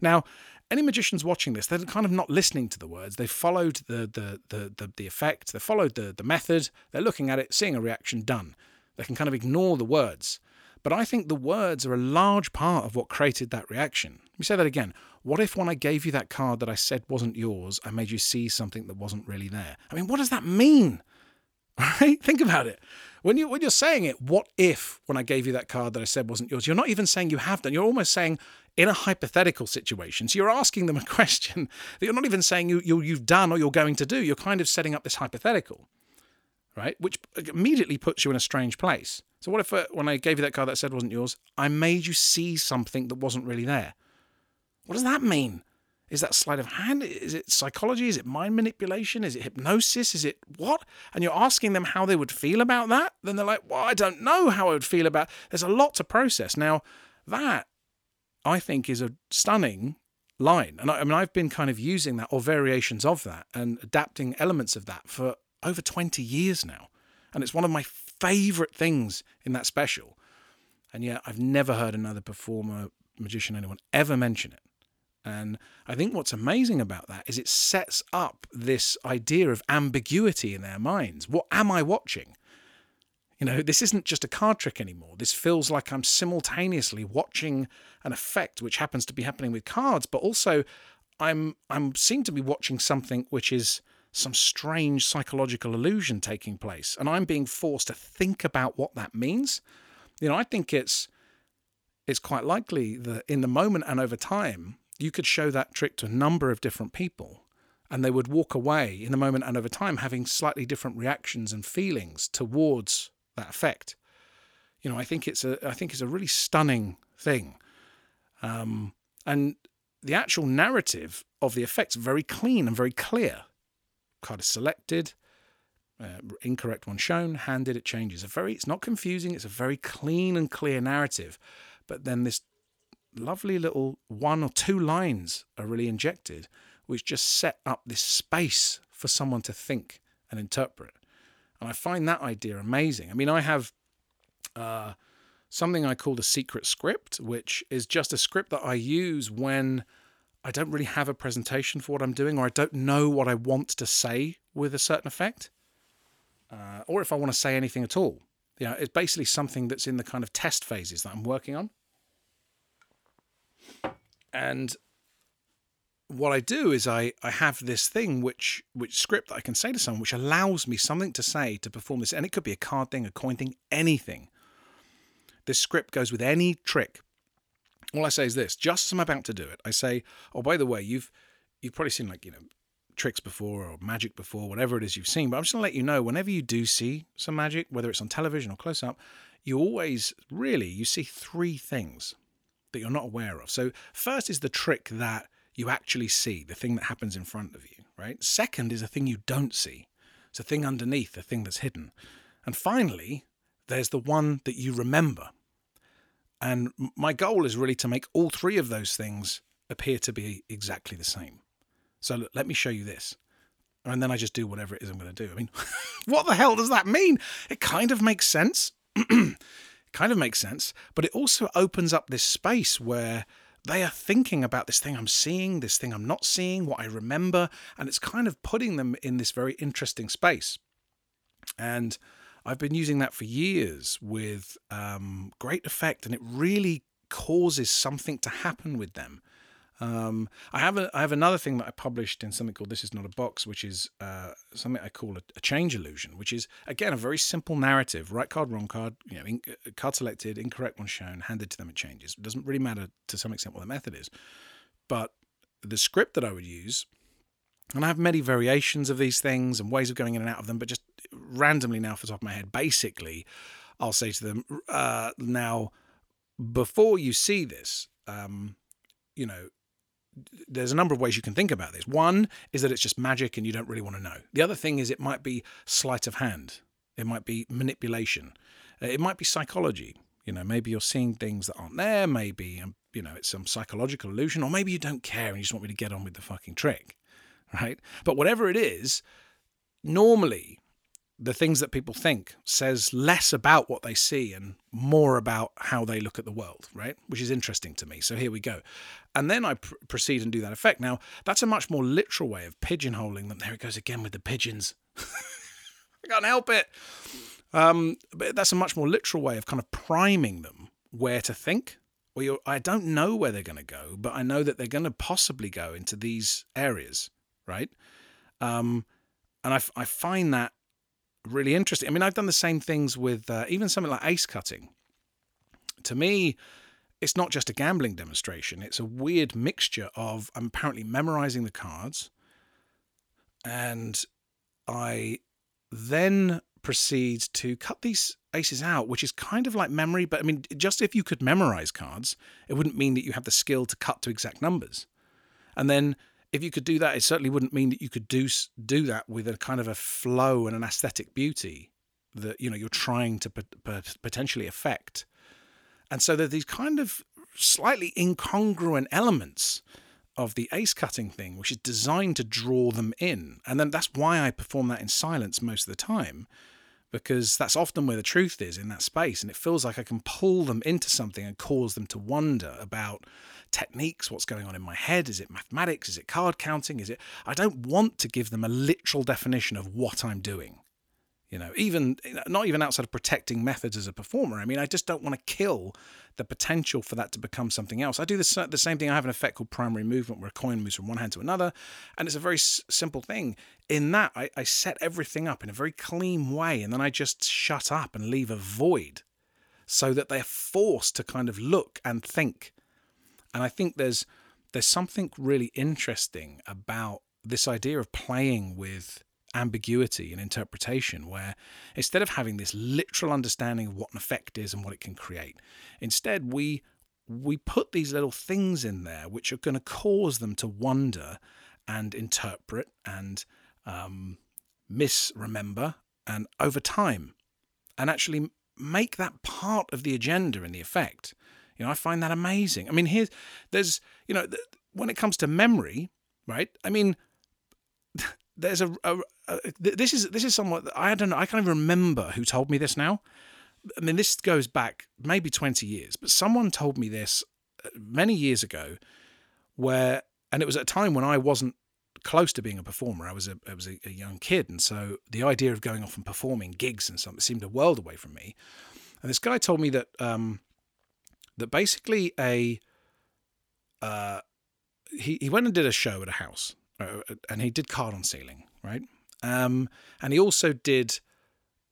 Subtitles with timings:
[0.00, 0.24] Now,
[0.70, 3.16] any magicians watching this, they're kind of not listening to the words.
[3.16, 5.52] They've followed the the the the, the effect.
[5.52, 6.68] They followed the the method.
[6.90, 8.56] They're looking at it, seeing a reaction, done.
[8.96, 10.40] They can kind of ignore the words.
[10.82, 14.20] But I think the words are a large part of what created that reaction.
[14.22, 14.92] Let me say that again.
[15.22, 18.10] What if when I gave you that card that I said wasn't yours, I made
[18.10, 19.78] you see something that wasn't really there?
[19.90, 21.02] I mean, what does that mean?
[21.76, 22.22] Right?
[22.22, 22.78] Think about it.
[23.22, 26.00] When you when you're saying it, what if when I gave you that card that
[26.00, 26.68] I said wasn't yours?
[26.68, 27.72] You're not even saying you have done.
[27.72, 28.38] You're almost saying
[28.76, 30.28] in a hypothetical situation.
[30.28, 33.50] So you're asking them a question that you're not even saying you, you you've done
[33.50, 34.18] or you're going to do.
[34.18, 35.88] You're kind of setting up this hypothetical
[36.76, 36.96] right?
[36.98, 39.22] Which immediately puts you in a strange place.
[39.40, 41.68] So, what if uh, when I gave you that card that said wasn't yours, I
[41.68, 43.94] made you see something that wasn't really there?
[44.86, 45.62] What does that mean?
[46.10, 47.02] Is that sleight of hand?
[47.02, 48.08] Is it psychology?
[48.08, 49.24] Is it mind manipulation?
[49.24, 50.14] Is it hypnosis?
[50.14, 50.84] Is it what?
[51.12, 53.14] And you're asking them how they would feel about that?
[53.22, 55.28] Then they're like, well, I don't know how I would feel about.
[55.50, 56.56] There's a lot to process.
[56.56, 56.82] Now,
[57.26, 57.66] that
[58.44, 59.96] I think is a stunning
[60.38, 60.76] line.
[60.80, 63.78] And I, I mean, I've been kind of using that or variations of that and
[63.82, 66.88] adapting elements of that for over 20 years now.
[67.32, 70.16] And it's one of my favourite things in that special.
[70.92, 74.60] And yet I've never heard another performer, magician, anyone ever mention it.
[75.24, 80.54] And I think what's amazing about that is it sets up this idea of ambiguity
[80.54, 81.28] in their minds.
[81.28, 82.36] What am I watching?
[83.40, 85.14] You know, this isn't just a card trick anymore.
[85.18, 87.68] This feels like I'm simultaneously watching
[88.04, 90.62] an effect which happens to be happening with cards, but also
[91.18, 93.80] I'm I'm seem to be watching something which is
[94.16, 96.96] some strange psychological illusion taking place.
[96.98, 99.60] And I'm being forced to think about what that means.
[100.20, 101.08] You know, I think it's
[102.06, 105.96] it's quite likely that in the moment and over time, you could show that trick
[105.96, 107.44] to a number of different people
[107.90, 111.52] and they would walk away in the moment and over time having slightly different reactions
[111.52, 113.96] and feelings towards that effect.
[114.80, 117.56] You know, I think it's a I think it's a really stunning thing.
[118.42, 118.92] Um,
[119.26, 119.56] and
[120.02, 123.44] the actual narrative of the effect's very clean and very clear
[124.24, 125.14] card is selected,
[126.00, 128.24] uh, incorrect one shown, handed, it changes.
[128.24, 129.34] A very, it's not confusing.
[129.34, 131.38] It's a very clean and clear narrative.
[131.86, 132.40] But then this
[133.16, 136.48] lovely little one or two lines are really injected,
[136.86, 140.94] which just set up this space for someone to think and interpret.
[141.60, 143.10] And I find that idea amazing.
[143.10, 143.72] I mean, I have
[144.56, 144.94] uh,
[145.48, 149.84] something I call the secret script, which is just a script that I use when
[150.44, 153.28] I don't really have a presentation for what I'm doing, or I don't know what
[153.28, 155.50] I want to say with a certain effect,
[156.52, 158.20] uh, or if I want to say anything at all.
[158.58, 161.56] You know, it's basically something that's in the kind of test phases that I'm working
[161.56, 161.70] on.
[164.32, 164.76] And
[166.08, 169.54] what I do is I, I have this thing which which script that I can
[169.54, 172.44] say to someone which allows me something to say to perform this and it could
[172.44, 174.28] be a card thing, a coin thing, anything.
[175.46, 177.00] This script goes with any trick
[177.94, 180.02] all I say is this: just as I'm about to do it, I say,
[180.34, 181.10] "Oh, by the way, you've
[181.60, 182.38] you've probably seen like you know
[182.96, 185.30] tricks before or magic before, whatever it is you've seen.
[185.30, 188.00] But I'm just gonna let you know, whenever you do see some magic, whether it's
[188.00, 188.98] on television or close up,
[189.42, 192.14] you always really you see three things
[192.72, 193.50] that you're not aware of.
[193.50, 197.54] So first is the trick that you actually see, the thing that happens in front
[197.54, 198.22] of you, right?
[198.22, 199.86] Second is a thing you don't see.
[200.30, 201.92] It's a thing underneath, the thing that's hidden.
[202.44, 203.24] And finally,
[203.68, 205.30] there's the one that you remember,
[206.44, 210.44] and my goal is really to make all three of those things appear to be
[210.50, 211.40] exactly the same.
[212.00, 213.16] So let me show you this.
[213.86, 215.32] and then I just do whatever it is I'm going to do.
[215.32, 215.48] I mean,
[216.04, 217.18] what the hell does that mean?
[217.48, 218.72] It kind of makes sense.
[219.92, 223.24] kind of makes sense, but it also opens up this space where
[223.66, 226.84] they are thinking about this thing I'm seeing, this thing I'm not seeing, what I
[226.84, 230.58] remember, and it's kind of putting them in this very interesting space.
[231.58, 231.96] And
[232.46, 238.18] I've been using that for years with um, great effect, and it really causes something
[238.18, 239.22] to happen with them.
[239.80, 242.84] Um, I have a, I have another thing that I published in something called "This
[242.84, 246.32] Is Not a Box," which is uh, something I call a, a, change illusion, which
[246.32, 249.96] is again a very simple narrative: right card, wrong card, you know, in, uh, card
[249.96, 252.14] selected, incorrect one shown, handed to them, it changes.
[252.16, 254.10] It doesn't really matter to some extent what the method is,
[254.86, 255.12] but
[255.62, 256.86] the script that I would use,
[257.74, 260.38] and I have many variations of these things and ways of going in and out
[260.38, 260.82] of them, but just
[261.14, 263.26] randomly now, for the top of my head, basically,
[263.80, 265.70] I'll say to them uh, now,
[266.52, 267.88] before you see this.
[268.06, 268.56] Um,
[269.16, 269.48] you know,
[270.48, 271.86] there's a number of ways you can think about this.
[271.86, 274.18] One is that it's just magic and you don't really want to know.
[274.32, 276.60] The other thing is it might be sleight of hand.
[276.96, 278.32] It might be manipulation.
[278.82, 279.96] Uh, it might be psychology.
[280.24, 282.06] You know, maybe you're seeing things that aren't there.
[282.06, 285.42] Maybe, um, you know, it's some psychological illusion, or maybe you don't care and you
[285.42, 286.96] just want me to get on with the fucking trick,
[287.60, 287.78] right?
[288.04, 289.02] But whatever it is,
[289.82, 290.60] normally
[291.18, 295.84] the things that people think says less about what they see and more about how
[295.84, 296.96] they look at the world, right?
[297.06, 298.00] Which is interesting to me.
[298.00, 298.60] So here we go.
[299.14, 300.80] And then I pr- proceed and do that effect.
[300.80, 303.38] Now, that's a much more literal way of pigeonholing them.
[303.38, 304.74] There it goes again with the pigeons.
[304.96, 306.66] I can't help it.
[307.52, 311.32] Um, but that's a much more literal way of kind of priming them where to
[311.32, 311.78] think.
[312.16, 314.84] Well, I don't know where they're going to go, but I know that they're going
[314.84, 317.10] to possibly go into these areas,
[317.46, 317.70] right?
[318.40, 318.84] Um,
[319.44, 320.52] and I, I find that
[321.26, 321.88] really interesting.
[321.88, 324.68] I mean, I've done the same things with uh, even something like ace cutting.
[325.84, 326.36] To me,
[327.00, 331.50] it's not just a gambling demonstration, it's a weird mixture of I'm apparently memorizing the
[331.50, 332.10] cards
[333.44, 334.02] and
[334.66, 335.18] I
[335.70, 340.06] then proceed to cut these aces out, which is kind of like memory.
[340.06, 342.16] But I mean, just if you could memorize cards,
[342.48, 344.86] it wouldn't mean that you have the skill to cut to exact numbers.
[345.56, 345.96] And then
[346.34, 348.28] if you could do that, it certainly wouldn't mean that you could do
[348.66, 351.70] do that with a kind of a flow and an aesthetic beauty
[352.12, 353.30] that you know you're trying to
[354.02, 355.06] potentially affect.
[355.92, 357.04] And so there are these kind of
[357.36, 359.62] slightly incongruent elements
[360.16, 363.40] of the ace cutting thing, which is designed to draw them in.
[363.46, 366.26] And then that's why I perform that in silence most of the time,
[366.94, 369.22] because that's often where the truth is in that space.
[369.22, 372.56] And it feels like I can pull them into something and cause them to wonder
[372.60, 373.04] about
[373.50, 375.08] techniques, what's going on in my head.
[375.08, 375.88] Is it mathematics?
[375.88, 376.78] Is it card counting?
[376.78, 377.00] Is it.
[377.26, 380.60] I don't want to give them a literal definition of what I'm doing.
[381.30, 381.96] You know, even
[382.28, 384.38] not even outside of protecting methods as a performer.
[384.38, 385.74] I mean, I just don't want to kill
[386.16, 387.98] the potential for that to become something else.
[387.98, 388.88] I do the, the same thing.
[388.88, 391.20] I have an effect called primary movement where a coin moves from one hand to
[391.20, 391.52] another.
[391.98, 393.34] And it's a very s- simple thing.
[393.68, 396.62] In that, I, I set everything up in a very clean way.
[396.62, 399.02] And then I just shut up and leave a void
[399.66, 402.52] so that they're forced to kind of look and think
[403.34, 404.06] and I think there's
[404.52, 409.02] there's something really interesting about this idea of playing with
[409.34, 411.34] ambiguity and interpretation where
[411.74, 414.94] instead of having this literal understanding of what an effect is and what it can
[414.94, 415.36] create
[415.80, 416.62] instead we
[417.06, 421.18] we put these little things in there which are going to cause them to wonder
[421.68, 423.24] and interpret and
[423.66, 424.18] um,
[424.68, 425.74] misremember
[426.06, 427.14] and over time
[427.76, 431.14] and actually make that part of the agenda in the effect
[431.56, 432.68] you know, I find that amazing.
[432.68, 433.10] I mean, here's
[433.50, 434.26] there's you know,
[434.72, 435.90] when it comes to memory,
[436.26, 436.48] right?
[436.64, 436.96] I mean,
[438.36, 441.16] there's a, a, a this is this is somewhat I don't know.
[441.16, 443.00] I can't even remember who told me this now.
[443.76, 447.24] I mean, this goes back maybe 20 years, but someone told me this
[447.64, 448.76] uh, many years ago,
[449.56, 451.54] where and it was at a time when I wasn't
[452.02, 453.08] close to being a performer.
[453.08, 455.82] I was a I was a, a young kid, and so the idea of going
[455.82, 458.34] off and performing gigs and something seemed a world away from me.
[459.02, 460.40] And this guy told me that um,
[461.36, 462.60] that basically a
[463.82, 464.20] uh,
[464.90, 467.94] he he went and did a show at a house, uh, and he did card
[467.94, 468.82] on ceiling, right?
[469.24, 469.70] Um,
[470.02, 471.00] and he also did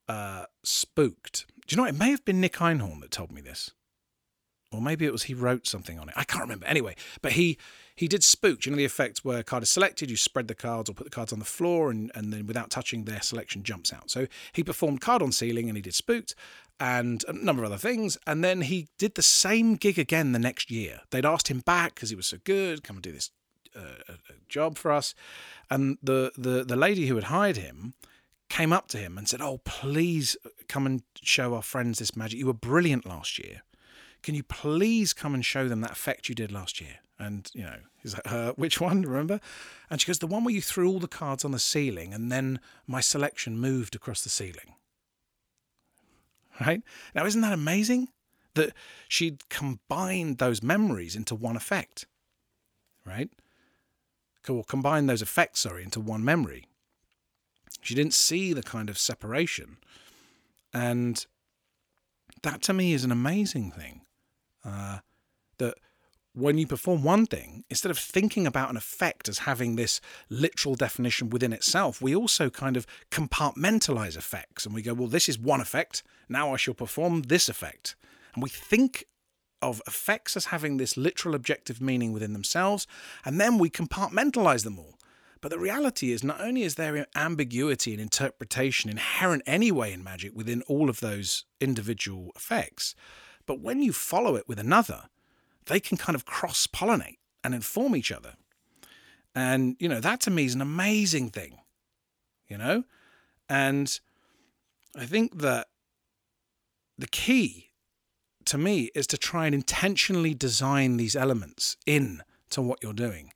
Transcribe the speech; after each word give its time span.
uh, 0.09 0.45
spooked. 0.65 1.47
Do 1.67 1.75
you 1.75 1.77
know? 1.77 1.83
What? 1.83 1.95
It 1.95 1.99
may 1.99 2.11
have 2.11 2.25
been 2.25 2.41
Nick 2.41 2.55
Einhorn 2.55 3.01
that 3.03 3.11
told 3.11 3.31
me 3.31 3.43
this, 3.43 3.71
or 4.73 4.81
maybe 4.81 5.05
it 5.05 5.13
was 5.13 5.25
he 5.25 5.35
wrote 5.35 5.67
something 5.67 5.99
on 5.99 6.09
it. 6.09 6.15
I 6.17 6.25
can't 6.25 6.43
remember. 6.43 6.67
Anyway, 6.67 6.97
but 7.21 7.33
he 7.33 7.59
he 7.95 8.09
did 8.09 8.25
spooked. 8.25 8.65
You 8.65 8.73
know 8.73 8.79
the 8.79 8.87
effect 8.87 9.19
where 9.19 9.41
a 9.41 9.45
card 9.45 9.63
is 9.63 9.71
selected, 9.71 10.11
you 10.11 10.17
spread 10.17 10.49
the 10.49 10.55
cards 10.55 10.89
or 10.89 10.95
put 10.95 11.05
the 11.05 11.11
cards 11.11 11.33
on 11.33 11.41
the 11.41 11.45
floor, 11.45 11.91
and 11.91 12.11
and 12.15 12.33
then 12.33 12.47
without 12.47 12.71
touching 12.71 13.05
their 13.05 13.21
selection 13.21 13.63
jumps 13.63 13.93
out. 13.93 14.11
So 14.11 14.27
he 14.53 14.65
performed 14.65 15.03
card 15.03 15.21
on 15.21 15.31
ceiling, 15.31 15.69
and 15.69 15.77
he 15.77 15.83
did 15.83 15.95
spooked, 15.95 16.35
and 16.81 17.23
a 17.29 17.35
number 17.35 17.65
of 17.65 17.71
other 17.71 17.79
things. 17.79 18.17
And 18.27 18.43
then 18.43 18.63
he 18.63 18.89
did 18.99 19.15
the 19.15 19.23
same 19.23 19.77
gig 19.77 19.99
again 19.99 20.33
the 20.33 20.39
next 20.39 20.71
year. 20.71 21.01
They'd 21.11 21.27
asked 21.27 21.49
him 21.49 21.61
back 21.61 21.97
because 21.97 22.09
he 22.09 22.17
was 22.17 22.27
so 22.27 22.39
good, 22.45 22.83
come 22.83 22.97
and 22.97 23.03
do 23.03 23.13
this 23.13 23.31
uh, 23.77 24.15
job 24.49 24.79
for 24.79 24.93
us. 24.93 25.15
And 25.71 25.99
the, 26.03 26.33
the, 26.37 26.65
the 26.65 26.77
lady 26.77 27.07
who 27.07 27.15
had 27.15 27.25
hired 27.25 27.57
him 27.57 27.95
came 28.49 28.73
up 28.73 28.89
to 28.89 28.99
him 28.99 29.17
and 29.17 29.29
said, 29.29 29.41
Oh, 29.41 29.61
please 29.65 30.37
come 30.69 30.87
and 30.87 31.03
show 31.23 31.55
our 31.55 31.63
friends 31.63 31.99
this 31.99 32.17
magic. 32.17 32.39
You 32.39 32.47
were 32.47 32.53
brilliant 32.53 33.07
last 33.07 33.39
year. 33.39 33.63
Can 34.23 34.35
you 34.35 34.43
please 34.43 35.13
come 35.13 35.35
and 35.35 35.45
show 35.45 35.69
them 35.69 35.81
that 35.81 35.91
effect 35.91 36.29
you 36.29 36.35
did 36.35 36.53
last 36.53 36.81
year? 36.81 37.01
And, 37.19 37.51
you 37.55 37.63
know, 37.63 37.77
he's 38.03 38.15
like, 38.15 38.31
uh, 38.31 38.53
which 38.53 38.81
one? 38.81 39.03
Remember? 39.03 39.41
And 39.89 40.01
she 40.01 40.07
goes, 40.07 40.19
the 40.19 40.27
one 40.27 40.45
where 40.45 40.55
you 40.55 40.61
threw 40.61 40.89
all 40.89 40.99
the 40.99 41.09
cards 41.09 41.45
on 41.45 41.53
the 41.53 41.59
ceiling 41.59 42.13
and 42.13 42.31
then 42.31 42.61
my 42.87 43.01
selection 43.01 43.59
moved 43.59 43.95
across 43.95 44.23
the 44.23 44.29
ceiling. 44.29 44.75
Right? 46.61 46.83
Now, 47.15 47.25
isn't 47.25 47.41
that 47.41 47.53
amazing? 47.53 48.09
That 48.55 48.75
she'd 49.09 49.49
combined 49.49 50.39
those 50.39 50.63
memories 50.63 51.17
into 51.17 51.35
one 51.35 51.57
effect. 51.57 52.07
Right? 53.07 53.31
Or 54.49 54.65
combine 54.65 55.07
those 55.07 55.23
effects, 55.23 55.61
sorry, 55.61 55.85
into 55.85 56.01
one 56.01 56.25
memory. 56.25 56.67
She 57.81 57.95
didn't 57.95 58.15
see 58.15 58.53
the 58.53 58.63
kind 58.63 58.91
of 58.91 58.99
separation. 58.99 59.79
And 60.73 61.25
that 62.43 62.63
to 62.63 62.73
me 62.73 62.93
is 62.93 63.05
an 63.05 63.13
amazing 63.13 63.71
thing. 63.71 64.03
Uh, 64.65 64.99
that 65.59 65.75
when 66.35 66.57
you 66.57 66.67
perform 66.67 67.03
one 67.03 67.27
thing, 67.27 67.65
instead 67.69 67.91
of 67.91 67.99
thinking 67.99 68.47
about 68.47 68.71
an 68.71 68.77
effect 68.77 69.29
as 69.29 69.41
having 69.41 69.77
this 69.77 70.01
literal 70.31 70.75
definition 70.75 71.29
within 71.31 71.53
itself, 71.53 72.01
we 72.01 72.15
also 72.15 72.49
kind 72.49 72.77
of 72.77 72.87
compartmentalize 73.11 74.17
effects 74.17 74.65
and 74.65 74.75
we 74.75 74.83
go, 74.83 74.95
well, 74.95 75.09
this 75.09 75.29
is 75.29 75.39
one 75.39 75.61
effect. 75.61 76.03
Now 76.29 76.55
I 76.55 76.57
shall 76.57 76.75
perform 76.75 77.23
this 77.23 77.49
effect. 77.49 77.97
And 78.35 78.43
we 78.43 78.49
think 78.49 79.05
of 79.63 79.81
effects 79.87 80.37
as 80.37 80.47
having 80.47 80.77
this 80.77 80.97
literal 80.97 81.35
objective 81.35 81.81
meaning 81.81 82.13
within 82.13 82.33
themselves, 82.33 82.87
and 83.25 83.41
then 83.41 83.57
we 83.59 83.71
compartmentalize 83.71 84.65
them 84.65 84.79
all. 84.79 84.99
But 85.41 85.51
the 85.51 85.59
reality 85.59 86.13
is, 86.13 86.23
not 86.23 86.41
only 86.41 86.63
is 86.63 86.77
there 86.77 87.07
ambiguity 87.17 87.93
and 87.93 88.01
interpretation 88.01 88.91
inherent 88.91 89.43
anyway 89.47 89.93
in 89.93 90.05
magic 90.05 90.33
within 90.35 90.63
all 90.63 90.89
of 90.89 91.01
those 91.01 91.45
individual 91.61 92.31
effects, 92.37 92.95
but 93.47 93.61
when 93.61 93.83
you 93.83 93.93
follow 93.93 94.37
it 94.37 94.47
with 94.47 94.61
another, 94.61 95.09
they 95.67 95.81
can 95.81 95.97
kind 95.97 96.15
of 96.15 96.25
cross 96.25 96.67
pollinate 96.67 97.19
and 97.43 97.55
inform 97.55 97.97
each 97.97 98.13
other. 98.13 98.35
And, 99.35 99.77
you 99.81 99.89
know, 99.89 100.01
that 100.01 100.21
to 100.23 100.31
me 100.31 100.45
is 100.45 100.55
an 100.55 100.61
amazing 100.61 101.31
thing, 101.31 101.59
you 102.49 102.59
know? 102.59 102.85
And 103.49 103.99
I 104.97 105.07
think 105.07 105.39
that 105.39 105.69
the 106.99 107.09
key 107.09 107.72
to 108.47 108.59
me 108.59 108.91
is 108.95 109.07
to 109.09 109.19
try 109.19 109.47
and 109.47 109.55
intentionally 109.55 110.35
design 110.35 110.97
these 110.97 111.17
elements 111.17 111.77
in 111.87 112.23
to 112.51 112.63
what 112.63 112.83
you're 112.83 112.93
doing 112.93 113.33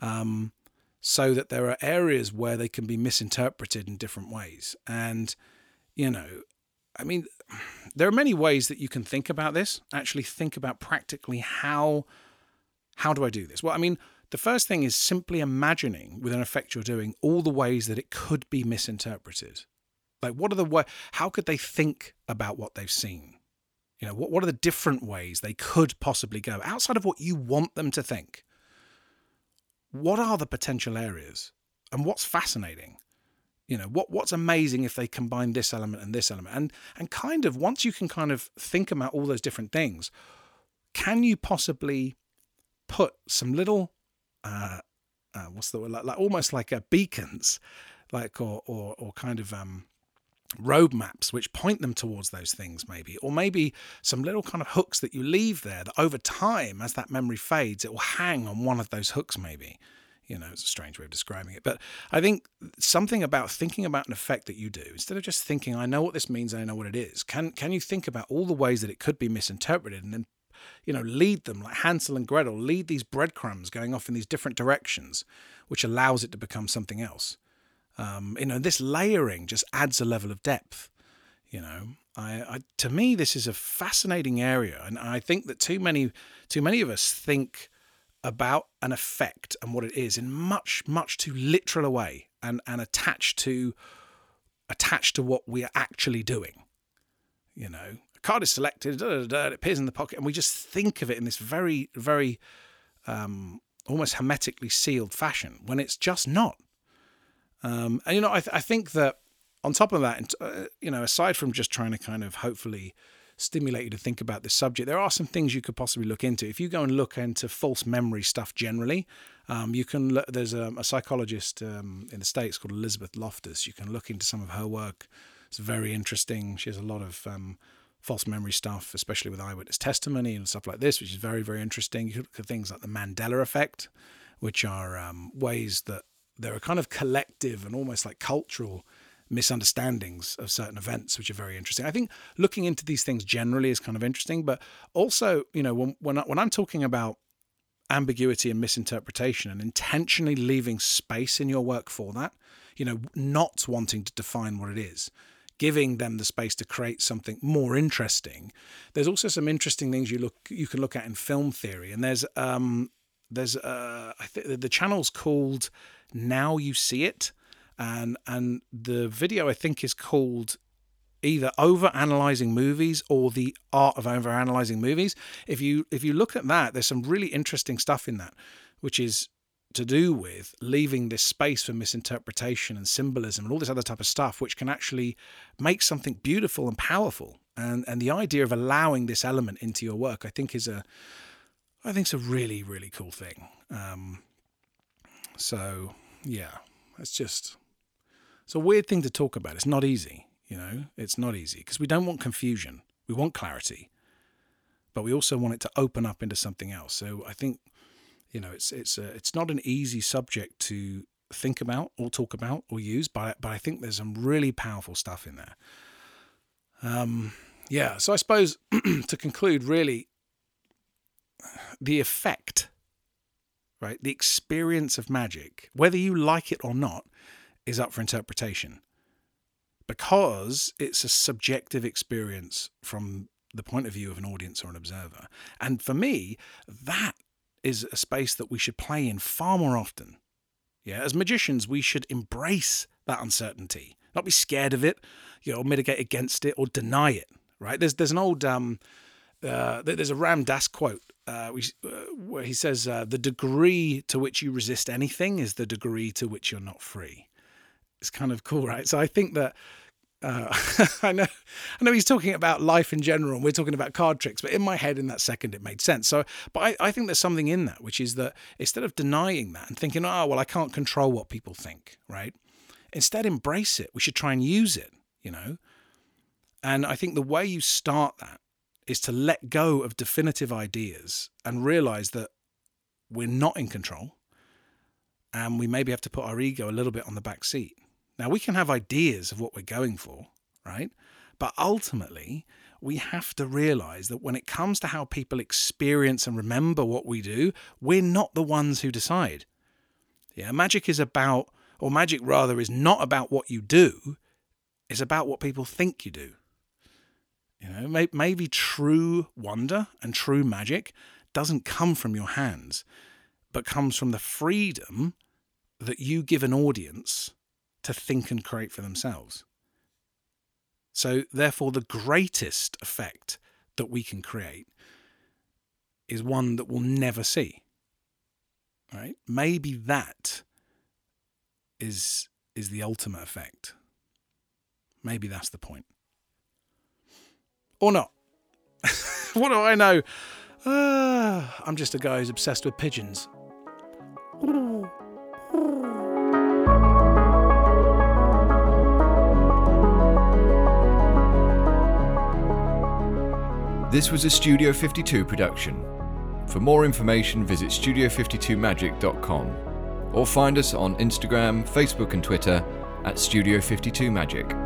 um, 0.00 0.52
so 1.00 1.34
that 1.34 1.48
there 1.48 1.68
are 1.68 1.76
areas 1.80 2.32
where 2.32 2.56
they 2.56 2.68
can 2.68 2.86
be 2.86 2.96
misinterpreted 2.96 3.88
in 3.88 3.96
different 3.96 4.30
ways. 4.30 4.76
And, 4.86 5.34
you 5.94 6.10
know, 6.10 6.42
I 6.96 7.04
mean, 7.04 7.26
there 7.94 8.08
are 8.08 8.12
many 8.12 8.34
ways 8.34 8.68
that 8.68 8.78
you 8.78 8.88
can 8.88 9.04
think 9.04 9.30
about 9.30 9.54
this. 9.54 9.80
Actually, 9.92 10.24
think 10.24 10.56
about 10.56 10.80
practically 10.80 11.38
how 11.38 12.04
how 12.96 13.12
do 13.12 13.24
I 13.26 13.30
do 13.30 13.46
this? 13.46 13.62
Well, 13.62 13.74
I 13.74 13.78
mean, 13.78 13.98
the 14.30 14.38
first 14.38 14.66
thing 14.66 14.82
is 14.82 14.96
simply 14.96 15.40
imagining 15.40 16.20
with 16.22 16.32
an 16.32 16.40
effect 16.40 16.74
you're 16.74 16.82
doing 16.82 17.14
all 17.20 17.42
the 17.42 17.50
ways 17.50 17.88
that 17.88 17.98
it 17.98 18.10
could 18.10 18.48
be 18.48 18.64
misinterpreted. 18.64 19.64
Like, 20.22 20.32
what 20.32 20.50
are 20.50 20.56
the 20.56 20.64
way? 20.64 20.84
How 21.12 21.28
could 21.28 21.44
they 21.44 21.58
think 21.58 22.14
about 22.26 22.58
what 22.58 22.74
they've 22.74 22.90
seen? 22.90 23.35
You 23.98 24.08
know, 24.08 24.14
what 24.14 24.30
what 24.30 24.42
are 24.42 24.46
the 24.46 24.52
different 24.52 25.02
ways 25.02 25.40
they 25.40 25.54
could 25.54 25.98
possibly 26.00 26.40
go 26.40 26.60
outside 26.62 26.96
of 26.96 27.04
what 27.04 27.20
you 27.20 27.34
want 27.34 27.74
them 27.74 27.90
to 27.92 28.02
think? 28.02 28.44
What 29.90 30.18
are 30.18 30.36
the 30.36 30.46
potential 30.46 30.98
areas, 30.98 31.52
and 31.90 32.04
what's 32.04 32.24
fascinating? 32.24 32.98
you 33.68 33.76
know 33.76 33.86
what 33.86 34.10
what's 34.10 34.32
amazing 34.32 34.84
if 34.84 34.94
they 34.94 35.06
combine 35.06 35.52
this 35.52 35.74
element 35.74 36.02
and 36.02 36.14
this 36.14 36.30
element 36.30 36.54
and 36.54 36.72
and 36.96 37.10
kind 37.10 37.44
of 37.44 37.56
once 37.56 37.84
you 37.84 37.92
can 37.92 38.08
kind 38.08 38.32
of 38.32 38.50
think 38.58 38.90
about 38.90 39.12
all 39.12 39.26
those 39.26 39.40
different 39.40 39.72
things 39.72 40.10
can 40.94 41.22
you 41.22 41.36
possibly 41.36 42.16
put 42.88 43.14
some 43.26 43.52
little 43.52 43.92
uh, 44.44 44.78
uh 45.34 45.46
what's 45.46 45.70
the 45.70 45.80
word 45.80 45.90
like, 45.90 46.04
like 46.04 46.18
almost 46.18 46.52
like 46.52 46.72
a 46.72 46.82
beacons 46.90 47.58
like 48.12 48.40
or 48.40 48.62
or 48.66 48.94
or 48.98 49.12
kind 49.12 49.40
of 49.40 49.52
um 49.52 49.84
road 50.60 50.92
maps 50.92 51.32
which 51.32 51.52
point 51.52 51.80
them 51.80 51.94
towards 51.94 52.30
those 52.30 52.52
things 52.52 52.88
maybe 52.88 53.16
or 53.18 53.30
maybe 53.30 53.72
some 54.02 54.22
little 54.22 54.42
kind 54.42 54.62
of 54.62 54.68
hooks 54.68 55.00
that 55.00 55.14
you 55.14 55.22
leave 55.22 55.62
there 55.62 55.84
that 55.84 55.98
over 55.98 56.18
time 56.18 56.80
as 56.82 56.94
that 56.94 57.10
memory 57.10 57.36
fades 57.36 57.84
it 57.84 57.92
will 57.92 57.98
hang 57.98 58.46
on 58.46 58.64
one 58.64 58.80
of 58.80 58.90
those 58.90 59.10
hooks 59.10 59.38
maybe 59.38 59.78
you 60.26 60.38
know, 60.38 60.46
it's 60.50 60.64
a 60.64 60.68
strange 60.68 60.98
way 60.98 61.04
of 61.04 61.10
describing 61.10 61.54
it. 61.54 61.62
But 61.62 61.80
I 62.10 62.20
think 62.20 62.46
something 62.78 63.22
about 63.22 63.50
thinking 63.50 63.84
about 63.84 64.06
an 64.06 64.12
effect 64.12 64.46
that 64.46 64.56
you 64.56 64.70
do, 64.70 64.82
instead 64.92 65.16
of 65.16 65.22
just 65.22 65.44
thinking, 65.44 65.74
I 65.74 65.86
know 65.86 66.02
what 66.02 66.14
this 66.14 66.28
means, 66.28 66.52
I 66.52 66.64
know 66.64 66.74
what 66.74 66.86
it 66.86 66.96
is, 66.96 67.22
can 67.22 67.52
can 67.52 67.72
you 67.72 67.80
think 67.80 68.08
about 68.08 68.26
all 68.28 68.46
the 68.46 68.52
ways 68.52 68.80
that 68.80 68.90
it 68.90 68.98
could 68.98 69.18
be 69.18 69.28
misinterpreted 69.28 70.02
and 70.02 70.12
then, 70.12 70.26
you 70.84 70.92
know, 70.92 71.02
lead 71.02 71.44
them 71.44 71.62
like 71.62 71.76
Hansel 71.76 72.16
and 72.16 72.26
Gretel, 72.26 72.58
lead 72.58 72.88
these 72.88 73.04
breadcrumbs 73.04 73.70
going 73.70 73.94
off 73.94 74.08
in 74.08 74.14
these 74.14 74.26
different 74.26 74.56
directions, 74.56 75.24
which 75.68 75.84
allows 75.84 76.24
it 76.24 76.32
to 76.32 76.38
become 76.38 76.68
something 76.68 77.00
else. 77.00 77.36
Um, 77.98 78.36
you 78.38 78.46
know, 78.46 78.58
this 78.58 78.80
layering 78.80 79.46
just 79.46 79.64
adds 79.72 80.00
a 80.00 80.04
level 80.04 80.30
of 80.30 80.42
depth. 80.42 80.88
You 81.48 81.60
know, 81.60 81.88
I, 82.16 82.42
I 82.42 82.58
to 82.78 82.90
me 82.90 83.14
this 83.14 83.36
is 83.36 83.46
a 83.46 83.52
fascinating 83.52 84.40
area, 84.40 84.82
and 84.84 84.98
I 84.98 85.20
think 85.20 85.46
that 85.46 85.58
too 85.58 85.78
many 85.78 86.12
too 86.48 86.62
many 86.62 86.80
of 86.80 86.90
us 86.90 87.12
think 87.12 87.68
about 88.26 88.66
an 88.82 88.92
effect 88.92 89.56
and 89.62 89.72
what 89.72 89.84
it 89.84 89.92
is 89.92 90.18
in 90.18 90.30
much 90.32 90.82
much 90.86 91.16
too 91.16 91.32
literal 91.32 91.84
a 91.84 91.90
way 91.90 92.26
and 92.42 92.60
and 92.66 92.80
attached 92.80 93.38
to 93.38 93.72
attached 94.68 95.14
to 95.14 95.22
what 95.22 95.48
we 95.48 95.62
are 95.62 95.70
actually 95.76 96.24
doing 96.24 96.64
you 97.54 97.68
know 97.68 97.98
a 98.16 98.20
card 98.22 98.42
is 98.42 98.50
selected 98.50 98.98
da, 98.98 99.06
da, 99.06 99.26
da, 99.26 99.46
it 99.46 99.52
appears 99.52 99.78
in 99.78 99.86
the 99.86 99.92
pocket 99.92 100.16
and 100.16 100.26
we 100.26 100.32
just 100.32 100.52
think 100.52 101.02
of 101.02 101.10
it 101.10 101.18
in 101.18 101.24
this 101.24 101.36
very 101.36 101.88
very 101.94 102.40
um, 103.06 103.60
almost 103.86 104.14
hermetically 104.14 104.68
sealed 104.68 105.14
fashion 105.14 105.60
when 105.64 105.78
it's 105.78 105.96
just 105.96 106.26
not 106.26 106.56
um, 107.62 108.00
and 108.06 108.14
you 108.14 108.20
know 108.20 108.32
I, 108.32 108.40
th- 108.40 108.54
I 108.54 108.60
think 108.60 108.92
that 108.92 109.18
on 109.64 109.72
top 109.72 109.92
of 109.92 110.00
that 110.00 110.34
uh, 110.40 110.64
you 110.80 110.90
know 110.90 111.02
aside 111.02 111.36
from 111.36 111.52
just 111.52 111.70
trying 111.70 111.92
to 111.92 111.98
kind 111.98 112.22
of 112.24 112.36
hopefully 112.36 112.94
stimulate 113.36 113.84
you 113.84 113.90
to 113.90 113.98
think 113.98 114.20
about 114.20 114.42
this 114.42 114.54
subject, 114.54 114.86
there 114.86 114.98
are 114.98 115.10
some 115.10 115.26
things 115.26 115.54
you 115.54 115.60
could 115.60 115.76
possibly 115.76 116.08
look 116.08 116.24
into. 116.24 116.48
If 116.48 116.58
you 116.58 116.68
go 116.68 116.82
and 116.82 116.92
look 116.92 117.18
into 117.18 117.48
false 117.48 117.84
memory 117.84 118.22
stuff 118.22 118.54
generally, 118.54 119.06
um, 119.48 119.74
you 119.74 119.84
can. 119.84 120.14
Look, 120.14 120.26
there's 120.26 120.54
a, 120.54 120.72
a 120.76 120.84
psychologist 120.84 121.62
um, 121.62 122.08
in 122.12 122.20
the 122.20 122.24
states 122.24 122.58
called 122.58 122.72
Elizabeth 122.72 123.16
Loftus. 123.16 123.66
You 123.66 123.72
can 123.72 123.92
look 123.92 124.10
into 124.10 124.26
some 124.26 124.42
of 124.42 124.50
her 124.50 124.66
work. 124.66 125.06
It's 125.48 125.58
very 125.58 125.92
interesting. 125.92 126.56
She 126.56 126.70
has 126.70 126.78
a 126.78 126.82
lot 126.82 127.02
of 127.02 127.26
um, 127.26 127.58
false 128.00 128.26
memory 128.26 128.52
stuff, 128.52 128.94
especially 128.94 129.30
with 129.30 129.40
eyewitness 129.40 129.78
testimony 129.78 130.34
and 130.34 130.48
stuff 130.48 130.66
like 130.66 130.80
this, 130.80 131.00
which 131.00 131.10
is 131.10 131.16
very 131.16 131.42
very 131.42 131.62
interesting. 131.62 132.08
You 132.08 132.14
could 132.14 132.22
look 132.22 132.40
at 132.40 132.46
things 132.46 132.70
like 132.70 132.80
the 132.80 132.88
Mandela 132.88 133.40
effect, 133.40 133.88
which 134.40 134.64
are 134.64 134.96
um, 134.96 135.30
ways 135.34 135.82
that 135.82 136.02
there 136.38 136.54
are 136.54 136.60
kind 136.60 136.78
of 136.78 136.88
collective 136.88 137.64
and 137.64 137.74
almost 137.74 138.04
like 138.04 138.18
cultural 138.18 138.84
misunderstandings 139.28 140.36
of 140.38 140.50
certain 140.50 140.78
events, 140.78 141.18
which 141.18 141.30
are 141.30 141.34
very 141.34 141.56
interesting. 141.56 141.84
I 141.84 141.90
think 141.90 142.10
looking 142.38 142.64
into 142.64 142.84
these 142.84 143.02
things 143.02 143.24
generally 143.24 143.70
is 143.70 143.80
kind 143.80 143.96
of 143.96 144.04
interesting, 144.04 144.44
but 144.44 144.62
also, 144.94 145.42
you 145.52 145.62
know, 145.62 145.74
when 145.74 145.96
when, 146.00 146.18
I, 146.18 146.22
when 146.22 146.38
I'm 146.38 146.50
talking 146.50 146.84
about 146.84 147.18
ambiguity 147.90 148.50
and 148.50 148.60
misinterpretation 148.60 149.50
and 149.50 149.60
intentionally 149.60 150.36
leaving 150.36 150.78
space 150.78 151.40
in 151.40 151.48
your 151.48 151.64
work 151.64 151.88
for 151.88 152.12
that, 152.12 152.32
you 152.76 152.84
know, 152.84 153.00
not 153.14 153.66
wanting 153.68 154.04
to 154.04 154.12
define 154.12 154.58
what 154.58 154.70
it 154.70 154.78
is, 154.78 155.10
giving 155.58 155.98
them 155.98 156.18
the 156.18 156.24
space 156.24 156.54
to 156.56 156.64
create 156.64 157.00
something 157.00 157.38
more 157.40 157.76
interesting. 157.76 158.52
There's 158.92 159.08
also 159.08 159.28
some 159.28 159.48
interesting 159.48 159.90
things 159.90 160.10
you 160.10 160.18
look 160.18 160.36
you 160.50 160.66
can 160.66 160.80
look 160.80 160.96
at 160.96 161.06
in 161.06 161.14
film 161.14 161.52
theory, 161.52 161.92
and 161.92 162.04
there's 162.04 162.24
um 162.36 162.90
there's 163.30 163.56
uh 163.56 164.12
I 164.18 164.26
think 164.26 164.60
the 164.60 164.68
channel's 164.68 165.10
called 165.10 165.70
Now 166.12 166.56
You 166.56 166.74
See 166.74 167.04
It 167.04 167.32
and 167.78 168.16
and 168.26 168.62
the 168.72 169.08
video 169.08 169.48
I 169.48 169.54
think 169.54 169.84
is 169.84 169.94
called 169.94 170.56
either 171.22 171.50
over 171.58 171.90
analyzing 171.94 172.52
movies 172.54 173.02
or 173.08 173.30
the 173.30 173.56
art 173.72 173.96
of 173.96 174.06
over 174.06 174.30
analyzing 174.30 174.80
movies. 174.80 175.14
If 175.46 175.60
you 175.60 175.86
if 175.90 176.04
you 176.04 176.12
look 176.12 176.36
at 176.36 176.46
that, 176.46 176.72
there's 176.72 176.86
some 176.86 177.02
really 177.02 177.28
interesting 177.28 177.78
stuff 177.78 178.08
in 178.08 178.18
that, 178.18 178.34
which 178.80 179.00
is 179.00 179.28
to 179.74 179.84
do 179.84 180.12
with 180.12 180.54
leaving 180.62 181.10
this 181.10 181.22
space 181.22 181.62
for 181.64 181.74
misinterpretation 181.74 182.78
and 182.78 182.88
symbolism 182.88 183.44
and 183.44 183.52
all 183.52 183.58
this 183.58 183.68
other 183.68 183.82
type 183.82 184.00
of 184.00 184.06
stuff, 184.06 184.40
which 184.40 184.56
can 184.56 184.70
actually 184.70 185.16
make 185.58 185.82
something 185.82 186.14
beautiful 186.14 186.68
and 186.68 186.78
powerful. 186.78 187.38
And 187.56 187.84
and 187.88 188.00
the 188.00 188.10
idea 188.10 188.42
of 188.42 188.52
allowing 188.52 189.06
this 189.06 189.24
element 189.24 189.58
into 189.60 189.84
your 189.84 189.96
work, 189.96 190.24
I 190.24 190.30
think, 190.30 190.54
is 190.54 190.68
a 190.68 190.84
I 191.86 191.92
think 191.92 192.04
it's 192.06 192.14
a 192.14 192.18
really 192.18 192.62
really 192.62 192.90
cool 192.90 193.12
thing. 193.12 193.48
Um, 193.70 194.22
so 195.36 195.94
yeah, 196.24 196.58
it's 196.98 197.12
just 197.12 197.56
it's 198.44 198.54
a 198.54 198.60
weird 198.60 198.86
thing 198.86 199.02
to 199.02 199.10
talk 199.10 199.36
about. 199.36 199.54
It's 199.54 199.66
not 199.66 199.84
easy, 199.84 200.26
you 200.48 200.56
know, 200.56 200.84
it's 200.96 201.16
not 201.16 201.34
easy 201.34 201.58
because 201.58 201.80
we 201.80 201.86
don't 201.86 202.04
want 202.04 202.20
confusion. 202.20 202.82
We 203.08 203.14
want 203.14 203.34
clarity, 203.34 203.90
but 204.94 205.04
we 205.04 205.12
also 205.12 205.38
want 205.38 205.54
it 205.54 205.60
to 205.60 205.70
open 205.76 206.04
up 206.04 206.22
into 206.22 206.34
something 206.34 206.72
else. 206.72 206.92
So 206.92 207.24
I 207.26 207.32
think, 207.32 207.60
you 208.32 208.40
know, 208.40 208.50
it's 208.50 208.72
it's 208.72 208.98
a, 208.98 209.04
it's 209.04 209.34
not 209.34 209.50
an 209.50 209.60
easy 209.62 210.00
subject 210.00 210.58
to 210.60 211.04
think 211.32 211.60
about 211.60 211.92
or 211.98 212.10
talk 212.10 212.34
about 212.34 212.64
or 212.68 212.80
use, 212.80 213.06
but 213.06 213.40
but 213.40 213.52
I 213.52 213.58
think 213.58 213.80
there's 213.80 213.96
some 213.96 214.14
really 214.14 214.50
powerful 214.50 214.96
stuff 214.96 215.26
in 215.26 215.36
there. 215.36 215.56
Um, 216.82 217.32
yeah. 217.68 217.96
So 217.98 218.12
I 218.12 218.16
suppose 218.16 218.58
to 219.08 219.16
conclude, 219.16 219.64
really, 219.64 220.08
the 221.80 222.00
effect 222.00 222.68
right? 223.80 224.02
The 224.02 224.10
experience 224.10 224.98
of 224.98 225.10
magic, 225.10 225.70
whether 225.72 225.96
you 225.96 226.14
like 226.14 226.52
it 226.52 226.60
or 226.64 226.74
not, 226.74 227.04
is 227.64 227.80
up 227.80 227.92
for 227.92 228.00
interpretation 228.00 228.80
because 229.86 230.72
it's 230.78 231.04
a 231.04 231.08
subjective 231.08 231.84
experience 231.84 232.70
from 232.82 233.28
the 233.54 233.62
point 233.62 233.86
of 233.86 233.92
view 233.92 234.10
of 234.10 234.18
an 234.18 234.24
audience 234.24 234.64
or 234.64 234.70
an 234.70 234.76
observer. 234.76 235.28
And 235.60 235.80
for 235.80 235.94
me, 235.94 236.36
that 236.66 237.12
is 237.62 237.86
a 237.92 237.96
space 237.96 238.34
that 238.34 238.50
we 238.50 238.58
should 238.58 238.76
play 238.76 239.08
in 239.08 239.18
far 239.18 239.58
more 239.58 239.76
often. 239.76 240.16
Yeah, 240.84 241.02
as 241.02 241.14
magicians, 241.14 241.66
we 241.66 241.80
should 241.80 242.06
embrace 242.08 242.86
that 243.06 243.22
uncertainty, 243.22 243.96
not 244.14 244.24
be 244.24 244.30
scared 244.30 244.72
of 244.72 244.84
it, 244.84 244.98
you 245.42 245.52
know, 245.52 245.64
mitigate 245.64 245.98
against 245.98 246.44
it 246.44 246.54
or 246.56 246.66
deny 246.66 247.10
it. 247.10 247.28
Right? 247.58 247.80
There's 247.80 247.94
there's 247.94 248.10
an 248.10 248.18
old 248.18 248.44
um, 248.44 248.78
uh, 249.42 249.82
there's 249.82 250.10
a 250.10 250.14
Ram 250.14 250.44
Dass 250.44 250.68
quote 250.68 251.02
uh, 251.26 251.52
uh, 251.52 251.88
where 252.16 252.42
he 252.42 252.52
says, 252.52 252.86
uh, 252.88 253.04
"The 253.04 253.18
degree 253.18 254.02
to 254.08 254.18
which 254.18 254.42
you 254.42 254.52
resist 254.52 254.88
anything 254.88 255.38
is 255.38 255.54
the 255.54 255.66
degree 255.66 256.12
to 256.12 256.28
which 256.28 256.50
you're 256.50 256.60
not 256.60 256.80
free." 256.80 257.28
It's 258.00 258.10
kind 258.10 258.32
of 258.32 258.44
cool, 258.44 258.66
right? 258.66 258.86
So 258.86 258.98
I 258.98 259.06
think 259.06 259.34
that 259.34 259.54
uh, 260.22 260.48
I 261.02 261.12
know, 261.12 261.26
I 261.80 261.84
know 261.84 261.92
he's 261.92 262.04
talking 262.04 262.34
about 262.34 262.62
life 262.62 262.92
in 262.92 263.00
general, 263.00 263.34
and 263.34 263.44
we're 263.44 263.50
talking 263.50 263.74
about 263.74 263.92
card 263.92 264.20
tricks. 264.20 264.40
But 264.40 264.52
in 264.52 264.62
my 264.62 264.76
head, 264.76 264.98
in 264.98 265.06
that 265.08 265.20
second, 265.20 265.54
it 265.54 265.62
made 265.62 265.80
sense. 265.80 266.08
So, 266.08 266.24
but 266.52 266.60
I, 266.60 266.76
I 266.80 266.90
think 266.90 267.06
there's 267.06 267.18
something 267.18 267.48
in 267.48 267.66
that, 267.66 267.82
which 267.82 268.00
is 268.00 268.14
that 268.14 268.34
instead 268.58 268.84
of 268.84 268.94
denying 268.94 269.52
that 269.52 269.68
and 269.68 269.78
thinking, 269.78 270.04
"Oh, 270.04 270.26
well, 270.26 270.38
I 270.38 270.44
can't 270.44 270.72
control 270.72 271.12
what 271.12 271.28
people 271.28 271.54
think," 271.54 271.98
right? 272.08 272.34
Instead, 272.92 273.26
embrace 273.26 273.78
it. 273.78 273.90
We 273.94 274.00
should 274.00 274.14
try 274.14 274.32
and 274.32 274.42
use 274.42 274.76
it. 274.76 274.90
You 275.22 275.32
know, 275.32 275.56
and 276.62 276.86
I 276.86 276.94
think 276.94 277.14
the 277.14 277.22
way 277.22 277.44
you 277.44 277.60
start 277.60 278.14
that 278.18 278.40
is 278.86 279.00
to 279.00 279.12
let 279.12 279.50
go 279.50 279.82
of 279.82 279.96
definitive 279.96 280.52
ideas 280.52 281.30
and 281.44 281.64
realize 281.64 282.10
that 282.10 282.30
we're 283.10 283.26
not 283.26 283.56
in 283.56 283.68
control, 283.68 284.16
and 285.32 285.58
we 285.58 285.66
maybe 285.66 285.92
have 285.92 286.00
to 286.02 286.10
put 286.10 286.24
our 286.24 286.40
ego 286.40 286.68
a 286.68 286.72
little 286.72 286.92
bit 286.92 287.06
on 287.06 287.14
the 287.14 287.20
back 287.20 287.44
seat 287.44 287.76
now, 288.18 288.28
we 288.28 288.40
can 288.40 288.54
have 288.54 288.70
ideas 288.70 289.30
of 289.32 289.40
what 289.40 289.54
we're 289.54 289.62
going 289.62 289.96
for, 289.96 290.28
right? 290.64 290.90
But 291.38 291.52
ultimately, 291.58 292.46
we 292.80 292.96
have 292.96 293.34
to 293.34 293.46
realize 293.46 294.08
that 294.08 294.22
when 294.22 294.36
it 294.36 294.46
comes 294.46 294.80
to 294.80 294.86
how 294.88 295.04
people 295.04 295.38
experience 295.38 296.26
and 296.26 296.36
remember 296.36 296.84
what 296.84 297.06
we 297.06 297.20
do, 297.20 297.52
we're 297.80 298.02
not 298.02 298.34
the 298.34 298.42
ones 298.42 298.80
who 298.80 298.90
decide. 298.90 299.44
Yeah, 300.34 300.52
magic 300.52 300.88
is 300.88 300.98
about, 300.98 301.48
or 301.78 301.90
magic 301.90 302.20
rather, 302.22 302.58
is 302.58 302.70
not 302.70 303.02
about 303.02 303.30
what 303.30 303.50
you 303.50 303.60
do, 303.60 304.16
it's 304.88 305.00
about 305.00 305.26
what 305.26 305.40
people 305.40 305.64
think 305.64 306.06
you 306.06 306.12
do. 306.12 306.32
You 307.60 307.68
know, 307.68 308.06
maybe 308.12 308.48
true 308.48 309.28
wonder 309.36 309.88
and 310.02 310.12
true 310.12 310.44
magic 310.44 310.92
doesn't 311.32 311.64
come 311.64 311.94
from 311.94 312.14
your 312.14 312.28
hands, 312.28 312.84
but 313.52 313.64
comes 313.64 313.96
from 313.96 314.10
the 314.10 314.18
freedom 314.18 315.14
that 315.78 316.00
you 316.00 316.22
give 316.22 316.42
an 316.42 316.54
audience 316.54 317.30
to 317.82 317.94
think 317.94 318.30
and 318.30 318.44
create 318.44 318.72
for 318.72 318.82
themselves. 318.82 319.44
So, 320.92 321.24
therefore, 321.32 321.72
the 321.72 321.82
greatest 321.82 322.76
effect 322.80 323.38
that 323.76 323.90
we 323.90 324.02
can 324.02 324.22
create 324.22 324.66
is 326.08 326.22
one 326.22 326.56
that 326.56 326.68
we'll 326.68 326.80
never 326.80 327.22
see. 327.22 327.62
Right? 328.92 329.16
Maybe 329.28 329.74
that 329.74 330.42
is 331.78 332.28
is 332.54 332.70
the 332.70 332.82
ultimate 332.82 333.22
effect. 333.22 333.74
Maybe 335.02 335.28
that's 335.28 335.50
the 335.50 335.58
point. 335.58 335.84
Or 337.80 337.92
not. 337.92 338.10
what 339.34 339.50
do 339.50 339.54
I 339.54 339.74
know? 339.74 340.02
Uh, 340.64 341.46
I'm 341.64 341.76
just 341.76 341.94
a 341.94 341.98
guy 341.98 342.18
who's 342.18 342.30
obsessed 342.30 342.64
with 342.64 342.76
pigeons. 342.76 343.28
This 353.92 354.10
was 354.10 354.24
a 354.24 354.30
Studio 354.30 354.72
52 354.72 355.24
production. 355.24 355.84
For 356.48 356.60
more 356.60 356.84
information, 356.84 357.46
visit 357.46 357.68
studio52magic.com 357.68 360.10
or 360.12 360.26
find 360.26 360.58
us 360.58 360.74
on 360.74 360.96
Instagram, 360.96 361.66
Facebook, 361.66 362.12
and 362.12 362.22
Twitter 362.22 362.64
at 363.04 363.18
Studio 363.18 363.60
52 363.60 364.10
Magic. 364.10 364.65